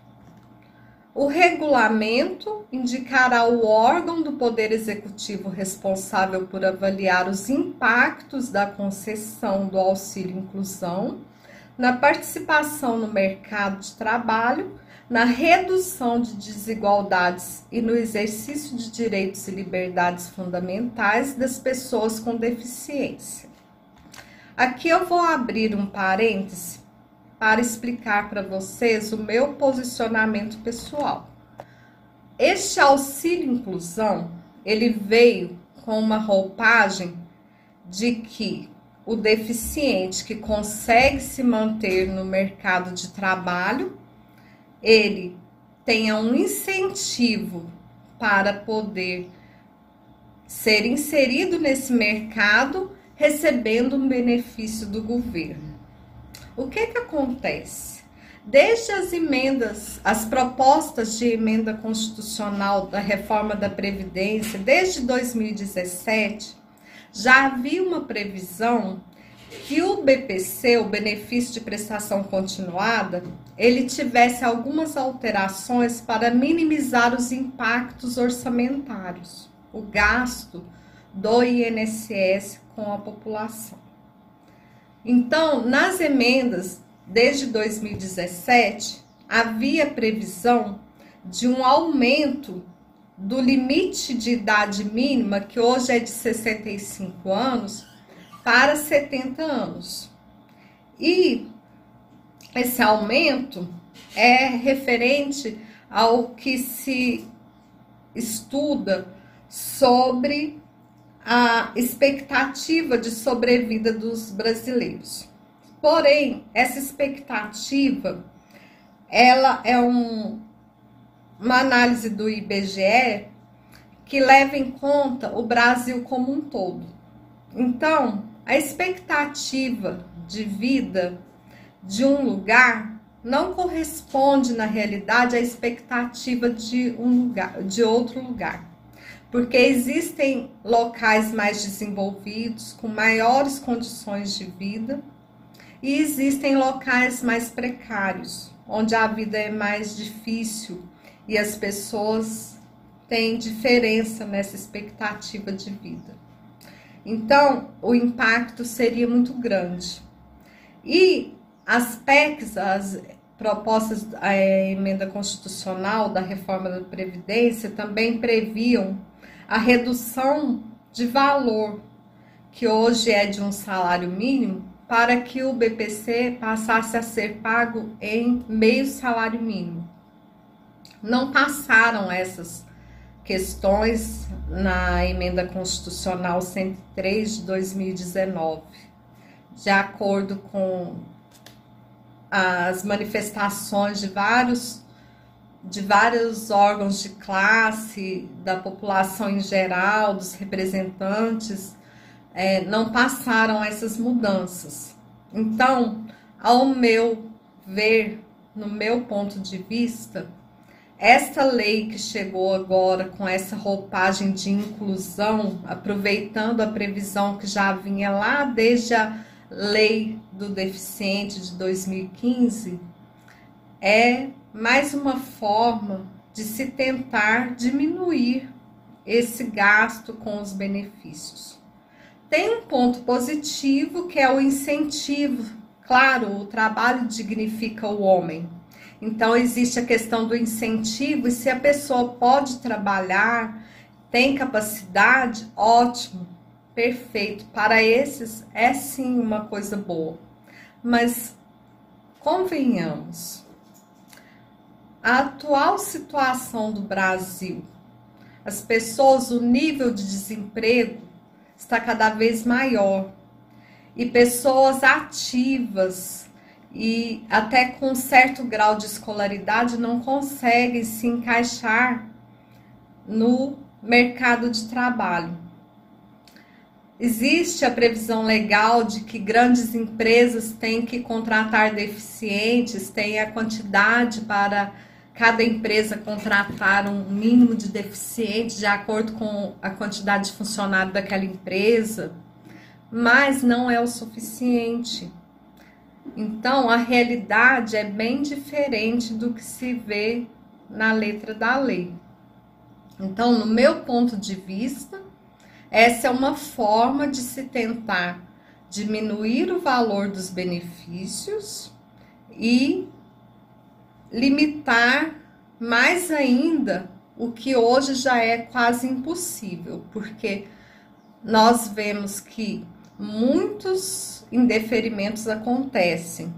O 1.16 1.28
regulamento 1.28 2.66
indicará 2.70 3.48
o 3.48 3.66
órgão 3.66 4.22
do 4.22 4.34
Poder 4.34 4.74
Executivo 4.74 5.48
responsável 5.48 6.46
por 6.46 6.66
avaliar 6.66 7.30
os 7.30 7.50
impactos 7.50 8.50
da 8.50 8.66
concessão 8.66 9.66
do 9.68 9.80
auxílio 9.80 10.40
inclusão 10.40 11.22
na 11.78 11.94
participação 11.94 12.98
no 12.98 13.08
mercado 13.08 13.80
de 13.80 13.94
trabalho 13.94 14.78
na 15.10 15.24
redução 15.24 16.20
de 16.20 16.34
desigualdades 16.34 17.64
e 17.72 17.82
no 17.82 17.96
exercício 17.96 18.76
de 18.76 18.92
direitos 18.92 19.48
e 19.48 19.52
liberdades 19.52 20.28
fundamentais 20.28 21.34
das 21.34 21.58
pessoas 21.58 22.20
com 22.20 22.36
deficiência. 22.36 23.48
Aqui 24.58 24.90
eu 24.90 25.06
vou 25.06 25.22
abrir 25.22 25.76
um 25.76 25.86
parêntese 25.86 26.85
para 27.38 27.62
explicar 27.62 28.30
para 28.30 28.42
vocês 28.42 29.12
o 29.12 29.18
meu 29.18 29.54
posicionamento 29.54 30.58
pessoal. 30.60 31.30
Este 32.38 32.80
auxílio 32.80 33.52
inclusão, 33.52 34.32
ele 34.66 34.90
veio 34.90 35.58
com 35.84 36.00
uma 36.00 36.18
roupagem 36.18 37.18
de 37.90 38.16
que 38.16 38.70
o 39.06 39.16
deficiente 39.16 40.26
que 40.26 40.36
consegue 40.36 41.20
se 41.20 41.44
manter 41.44 42.08
no 42.08 42.26
mercado 42.26 42.92
de 42.94 43.10
trabalho 43.10 43.98
ele 44.82 45.36
tenha 45.84 46.16
um 46.18 46.36
incentivo 46.36 47.70
para 48.20 48.54
poder 48.54 49.30
ser 50.48 50.86
inserido 50.86 51.60
nesse 51.60 51.92
mercado 51.92 52.92
recebendo 53.16 53.96
um 53.96 54.08
benefício 54.08 54.86
do 54.88 55.02
governo. 55.02 55.65
O 56.58 56.68
que 56.68 56.88
que 56.88 56.98
acontece? 56.98 58.02
Desde 58.46 58.92
as 58.94 59.12
emendas, 59.12 60.00
as 60.04 60.24
propostas 60.24 61.20
de 61.20 61.28
emenda 61.28 61.74
constitucional 61.74 62.88
da 62.88 63.00
reforma 63.00 63.56
da 63.56 63.70
Previdência, 63.70 64.58
desde 64.58 65.02
2017, 65.02 66.56
já 67.12 67.48
havia 67.48 67.84
uma 67.84 68.02
previsão 68.02 69.02
que 69.68 69.82
o 69.82 70.02
BPC, 70.02 70.78
o 70.78 70.86
benefício 70.86 71.54
de 71.54 71.60
prestação 71.60 72.24
continuada, 72.24 73.24
ele 73.58 73.86
tivesse 73.86 74.46
algumas 74.46 74.96
alterações 74.96 76.00
para 76.00 76.32
minimizar 76.32 77.14
os 77.14 77.34
impactos 77.34 78.18
orçamentários, 78.18 79.50
o 79.74 79.82
gasto 79.82 80.64
do 81.14 81.44
INSS 81.44 82.62
com 82.76 82.94
a 82.94 82.98
população. 82.98 83.85
Então, 85.06 85.64
nas 85.64 86.00
emendas 86.02 86.82
desde 87.06 87.46
2017, 87.46 89.04
havia 89.30 89.86
previsão 89.86 90.80
de 91.24 91.48
um 91.48 91.64
aumento 91.64 92.64
do 93.16 93.40
limite 93.40 94.16
de 94.16 94.32
idade 94.32 94.84
mínima, 94.84 95.40
que 95.40 95.60
hoje 95.60 95.92
é 95.92 96.00
de 96.00 96.10
65 96.10 97.32
anos, 97.32 97.86
para 98.44 98.76
70 98.76 99.44
anos. 99.44 100.10
E 101.00 101.48
esse 102.56 102.82
aumento 102.82 103.68
é 104.16 104.48
referente 104.48 105.60
ao 105.90 106.30
que 106.30 106.58
se 106.58 107.28
estuda 108.16 109.08
sobre 109.48 110.62
a 111.26 111.72
expectativa 111.76 113.00
de 113.00 113.10
sobrevida 113.10 113.92
dos 113.92 114.30
brasileiros. 114.30 115.28
Porém, 115.82 116.46
essa 116.54 116.78
expectativa 116.78 118.24
ela 119.10 119.62
é 119.64 119.80
um, 119.80 120.40
uma 121.40 121.60
análise 121.62 122.10
do 122.10 122.30
IBGE 122.30 123.28
que 124.06 124.20
leva 124.20 124.56
em 124.56 124.70
conta 124.70 125.36
o 125.36 125.44
Brasil 125.44 126.04
como 126.04 126.32
um 126.32 126.42
todo. 126.42 126.86
Então, 127.56 128.26
a 128.46 128.56
expectativa 128.56 130.06
de 130.28 130.44
vida 130.44 131.20
de 131.82 132.06
um 132.06 132.24
lugar 132.24 133.02
não 133.24 133.54
corresponde 133.54 134.54
na 134.54 134.66
realidade 134.66 135.36
à 135.36 135.40
expectativa 135.40 136.50
de 136.50 136.96
um 137.00 137.24
lugar, 137.24 137.64
de 137.64 137.82
outro 137.82 138.22
lugar. 138.22 138.75
Porque 139.32 139.58
existem 139.58 140.52
locais 140.64 141.34
mais 141.34 141.64
desenvolvidos, 141.64 142.74
com 142.74 142.88
maiores 142.88 143.60
condições 143.60 144.38
de 144.38 144.46
vida, 144.46 145.02
e 145.82 146.00
existem 146.00 146.56
locais 146.56 147.22
mais 147.22 147.50
precários, 147.50 148.52
onde 148.68 148.96
a 148.96 149.08
vida 149.08 149.38
é 149.38 149.52
mais 149.52 149.96
difícil 149.96 150.84
e 151.28 151.38
as 151.38 151.56
pessoas 151.56 152.58
têm 153.08 153.38
diferença 153.38 154.26
nessa 154.26 154.56
expectativa 154.56 155.52
de 155.52 155.70
vida. 155.70 156.16
Então, 157.06 157.70
o 157.82 157.94
impacto 157.94 158.66
seria 158.66 159.08
muito 159.08 159.34
grande. 159.34 160.02
E 160.84 161.36
as 161.66 161.96
PECs, 161.98 162.58
as 162.58 163.00
propostas 163.38 164.04
da 164.04 164.34
é, 164.34 164.72
emenda 164.72 165.06
constitucional 165.06 166.10
da 166.10 166.22
reforma 166.22 166.70
da 166.70 166.82
Previdência, 166.82 167.70
também 167.70 168.20
previam 168.20 168.98
a 169.48 169.58
redução 169.58 170.64
de 170.92 171.06
valor, 171.06 171.82
que 172.52 172.68
hoje 172.68 173.12
é 173.12 173.26
de 173.26 173.42
um 173.42 173.52
salário 173.52 174.10
mínimo, 174.10 174.64
para 174.88 175.20
que 175.22 175.44
o 175.44 175.54
BPC 175.54 176.38
passasse 176.40 176.96
a 176.96 177.02
ser 177.02 177.38
pago 177.38 177.96
em 178.00 178.46
meio 178.48 178.86
salário 178.86 179.42
mínimo. 179.42 179.90
Não 181.02 181.32
passaram 181.32 182.12
essas 182.12 182.66
questões 183.24 184.28
na 184.48 185.06
emenda 185.06 185.46
constitucional 185.48 186.42
103 186.42 187.38
de 187.38 187.42
2019, 187.42 188.62
de 189.56 189.70
acordo 189.70 190.38
com 190.52 190.96
as 192.30 192.84
manifestações 192.84 194.00
de 194.00 194.08
vários 194.08 194.85
de 195.70 195.82
vários 195.82 196.52
órgãos 196.52 197.02
de 197.02 197.10
classe, 197.10 198.30
da 198.44 198.56
população 198.56 199.30
em 199.30 199.40
geral, 199.40 200.14
dos 200.14 200.34
representantes, 200.36 201.76
é, 202.34 202.64
não 202.66 202.92
passaram 202.92 203.64
essas 203.64 203.98
mudanças. 203.98 204.96
Então, 205.34 206.06
ao 206.40 206.66
meu 206.66 207.30
ver, 207.66 208.24
no 208.56 208.68
meu 208.68 209.02
ponto 209.02 209.40
de 209.40 209.58
vista, 209.58 210.28
esta 210.98 211.44
lei 211.44 211.88
que 211.88 212.00
chegou 212.00 212.54
agora 212.54 213.06
com 213.10 213.28
essa 213.28 213.56
roupagem 213.56 214.32
de 214.32 214.50
inclusão, 214.50 215.60
aproveitando 215.66 216.62
a 216.62 216.68
previsão 216.68 217.38
que 217.38 217.48
já 217.48 217.74
vinha 217.74 218.12
lá 218.12 218.46
desde 218.46 218.94
a 218.94 219.26
lei 219.50 220.18
do 220.32 220.50
deficiente 220.50 221.40
de 221.42 221.52
2015, 221.54 222.80
é 223.82 224.30
mais 224.56 224.94
uma 224.94 225.18
forma 225.18 226.08
de 226.34 226.46
se 226.46 226.68
tentar 226.68 227.56
diminuir 227.56 228.50
esse 229.06 229.44
gasto 229.44 230.14
com 230.14 230.42
os 230.42 230.54
benefícios. 230.54 231.60
Tem 232.30 232.60
um 232.60 232.62
ponto 232.62 233.00
positivo 233.00 234.08
que 234.08 234.18
é 234.18 234.32
o 234.32 234.40
incentivo. 234.40 235.44
Claro, 235.86 236.40
o 236.40 236.46
trabalho 236.46 237.06
dignifica 237.06 237.86
o 237.86 238.02
homem. 238.02 238.50
Então, 239.02 239.36
existe 239.36 239.78
a 239.78 239.86
questão 239.86 240.26
do 240.26 240.36
incentivo, 240.36 241.28
e 241.28 241.32
se 241.32 241.50
a 241.50 241.60
pessoa 241.60 242.14
pode 242.14 242.60
trabalhar, 242.60 243.62
tem 244.10 244.36
capacidade, 244.36 245.52
ótimo, 245.56 246.26
perfeito. 246.74 247.44
Para 247.48 247.84
esses, 247.84 248.46
é 248.54 248.74
sim 248.74 249.20
uma 249.20 249.42
coisa 249.42 249.76
boa. 249.76 250.18
Mas, 250.82 251.36
convenhamos, 252.22 253.45
a 255.06 255.20
atual 255.20 255.78
situação 255.78 256.72
do 256.72 256.82
Brasil, 256.82 257.64
as 258.44 258.64
pessoas, 258.64 259.30
o 259.30 259.40
nível 259.40 259.94
de 259.94 260.02
desemprego 260.02 261.00
está 261.56 261.80
cada 261.80 262.10
vez 262.10 262.44
maior 262.44 263.12
e 263.96 264.08
pessoas 264.08 264.84
ativas 264.84 266.28
e 266.74 267.24
até 267.30 267.66
com 267.66 267.94
certo 267.94 268.44
grau 268.46 268.78
de 268.80 268.88
escolaridade 268.88 269.78
não 269.78 270.00
conseguem 270.00 270.84
se 270.84 271.06
encaixar 271.06 272.10
no 273.08 273.60
mercado 273.84 274.50
de 274.50 274.68
trabalho. 274.68 275.38
Existe 277.00 277.64
a 277.64 277.70
previsão 277.70 278.24
legal 278.24 278.84
de 278.84 279.02
que 279.02 279.20
grandes 279.20 279.76
empresas 279.76 280.54
têm 280.54 280.84
que 280.84 281.02
contratar 281.02 281.76
deficientes, 281.76 282.90
têm 282.90 283.20
a 283.20 283.30
quantidade 283.30 284.22
para 284.22 284.74
cada 285.16 285.42
empresa 285.42 285.98
contratar 285.98 286.88
um 286.90 287.10
mínimo 287.10 287.56
de 287.56 287.70
deficientes 287.70 288.58
de 288.58 288.66
acordo 288.66 289.14
com 289.14 289.56
a 289.62 289.70
quantidade 289.70 290.30
de 290.30 290.38
funcionário 290.38 290.92
daquela 290.92 291.24
empresa, 291.24 292.14
mas 292.92 293.42
não 293.42 293.72
é 293.72 293.80
o 293.80 293.88
suficiente. 293.88 295.12
Então, 296.18 296.70
a 296.70 296.76
realidade 296.76 297.78
é 297.78 297.86
bem 297.86 298.22
diferente 298.22 299.14
do 299.14 299.34
que 299.34 299.44
se 299.44 299.74
vê 299.74 300.28
na 300.70 300.92
letra 300.92 301.34
da 301.34 301.58
lei. 301.58 301.94
Então, 303.00 303.40
no 303.40 303.46
meu 303.46 303.82
ponto 303.82 304.18
de 304.18 304.36
vista, 304.36 305.02
essa 305.72 306.08
é 306.08 306.12
uma 306.12 306.36
forma 306.36 307.08
de 307.08 307.18
se 307.18 307.44
tentar 307.44 308.22
diminuir 308.70 309.52
o 309.52 309.62
valor 309.62 310.10
dos 310.10 310.30
benefícios 310.30 311.74
e 312.32 312.88
limitar 314.16 315.14
mais 315.60 316.10
ainda 316.10 316.90
o 317.18 317.32
que 317.32 317.56
hoje 317.56 317.94
já 317.96 318.18
é 318.18 318.38
quase 318.38 318.88
impossível, 318.88 319.86
porque 319.92 320.46
nós 321.24 321.68
vemos 321.68 322.20
que 322.20 322.66
muitos 322.98 324.26
indeferimentos 324.32 325.28
acontecem 325.28 326.34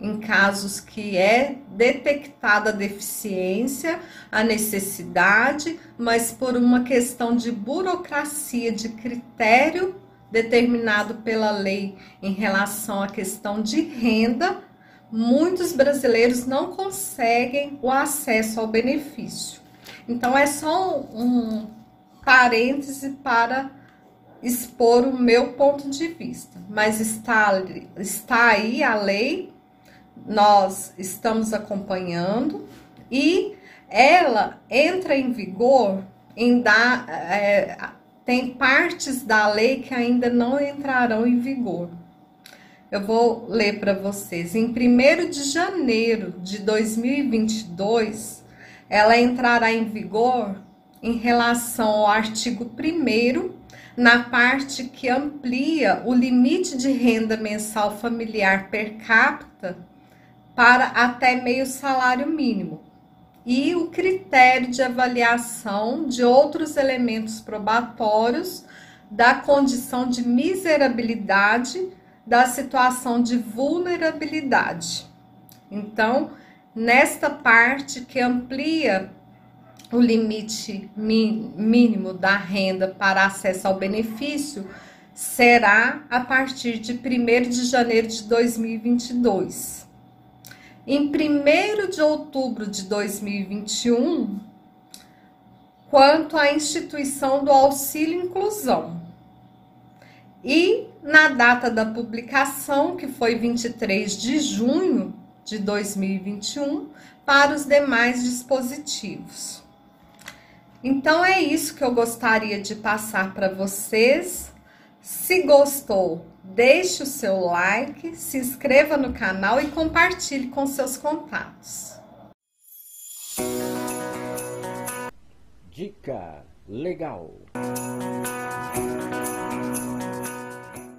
em 0.00 0.18
casos 0.18 0.80
que 0.80 1.16
é 1.16 1.58
detectada 1.68 2.70
a 2.70 2.72
deficiência, 2.72 4.00
a 4.32 4.42
necessidade, 4.42 5.78
mas 5.98 6.32
por 6.32 6.56
uma 6.56 6.82
questão 6.82 7.36
de 7.36 7.52
burocracia, 7.52 8.72
de 8.72 8.88
critério 8.88 9.94
determinado 10.32 11.16
pela 11.16 11.50
lei 11.50 11.96
em 12.22 12.32
relação 12.32 13.02
à 13.02 13.08
questão 13.08 13.62
de 13.62 13.80
renda, 13.82 14.62
muitos 15.10 15.72
brasileiros 15.72 16.46
não 16.46 16.72
conseguem 16.72 17.78
o 17.82 17.90
acesso 17.90 18.60
ao 18.60 18.66
benefício. 18.66 19.60
Então, 20.08 20.36
é 20.36 20.46
só 20.46 21.00
um, 21.00 21.22
um 21.22 21.66
parêntese 22.24 23.10
para 23.22 23.70
expor 24.42 25.06
o 25.06 25.16
meu 25.16 25.52
ponto 25.52 25.90
de 25.90 26.08
vista, 26.08 26.58
mas 26.68 27.00
está, 27.00 27.62
está 27.96 28.48
aí 28.48 28.82
a 28.82 28.94
lei, 28.94 29.52
nós 30.26 30.94
estamos 30.98 31.52
acompanhando 31.52 32.66
e 33.10 33.56
ela 33.88 34.60
entra 34.70 35.16
em 35.16 35.32
vigor 35.32 36.04
em 36.36 36.60
dar. 36.60 37.08
É, 37.08 37.76
tem 38.24 38.50
partes 38.54 39.22
da 39.22 39.48
lei 39.48 39.82
que 39.82 39.92
ainda 39.92 40.30
não 40.30 40.60
entrarão 40.60 41.26
em 41.26 41.38
vigor. 41.38 41.90
Eu 42.90 43.00
vou 43.00 43.46
ler 43.48 43.78
para 43.78 43.94
vocês. 43.94 44.56
Em 44.56 44.66
1 44.66 45.30
de 45.30 45.44
janeiro 45.44 46.34
de 46.40 46.58
2022, 46.58 48.42
ela 48.88 49.16
entrará 49.16 49.72
em 49.72 49.84
vigor 49.84 50.56
em 51.00 51.16
relação 51.16 51.88
ao 51.88 52.08
artigo 52.08 52.64
1 52.64 53.50
na 53.96 54.24
parte 54.24 54.84
que 54.84 55.08
amplia 55.08 56.02
o 56.04 56.12
limite 56.12 56.76
de 56.76 56.90
renda 56.90 57.36
mensal 57.36 57.96
familiar 57.96 58.70
per 58.70 58.96
capita 58.96 59.78
para 60.56 60.86
até 60.86 61.40
meio 61.40 61.66
salário 61.66 62.26
mínimo 62.26 62.82
e 63.46 63.72
o 63.76 63.86
critério 63.86 64.68
de 64.68 64.82
avaliação 64.82 66.08
de 66.08 66.24
outros 66.24 66.76
elementos 66.76 67.40
probatórios 67.40 68.64
da 69.08 69.36
condição 69.36 70.08
de 70.08 70.26
miserabilidade 70.26 71.99
da 72.30 72.46
situação 72.46 73.20
de 73.20 73.36
vulnerabilidade. 73.36 75.04
Então, 75.68 76.30
nesta 76.72 77.28
parte 77.28 78.02
que 78.02 78.20
amplia 78.20 79.10
o 79.90 79.98
limite 79.98 80.88
mínimo 80.96 82.14
da 82.14 82.36
renda 82.36 82.86
para 82.86 83.26
acesso 83.26 83.66
ao 83.66 83.74
benefício, 83.74 84.64
será 85.12 86.04
a 86.08 86.20
partir 86.20 86.78
de 86.78 86.92
1 86.92 87.50
de 87.50 87.64
janeiro 87.64 88.06
de 88.06 88.22
2022. 88.22 89.88
Em 90.86 91.08
1 91.08 91.90
de 91.90 92.00
outubro 92.00 92.68
de 92.68 92.84
2021, 92.84 94.38
quanto 95.90 96.36
à 96.36 96.52
instituição 96.52 97.42
do 97.42 97.50
auxílio 97.50 98.22
inclusão. 98.22 99.00
E 100.44 100.89
na 101.02 101.28
data 101.28 101.70
da 101.70 101.84
publicação, 101.84 102.96
que 102.96 103.08
foi 103.08 103.36
23 103.36 104.16
de 104.16 104.38
junho 104.38 105.14
de 105.44 105.58
2021, 105.58 106.88
para 107.24 107.54
os 107.54 107.64
demais 107.64 108.22
dispositivos. 108.22 109.62
Então 110.82 111.24
é 111.24 111.40
isso 111.40 111.74
que 111.74 111.84
eu 111.84 111.92
gostaria 111.92 112.60
de 112.60 112.74
passar 112.74 113.34
para 113.34 113.48
vocês. 113.52 114.52
Se 115.02 115.42
gostou, 115.42 116.26
deixe 116.42 117.02
o 117.02 117.06
seu 117.06 117.40
like, 117.40 118.16
se 118.16 118.38
inscreva 118.38 118.96
no 118.96 119.12
canal 119.12 119.60
e 119.60 119.68
compartilhe 119.68 120.48
com 120.48 120.66
seus 120.66 120.96
contatos. 120.96 121.98
Dica 125.70 126.44
legal. 126.68 127.30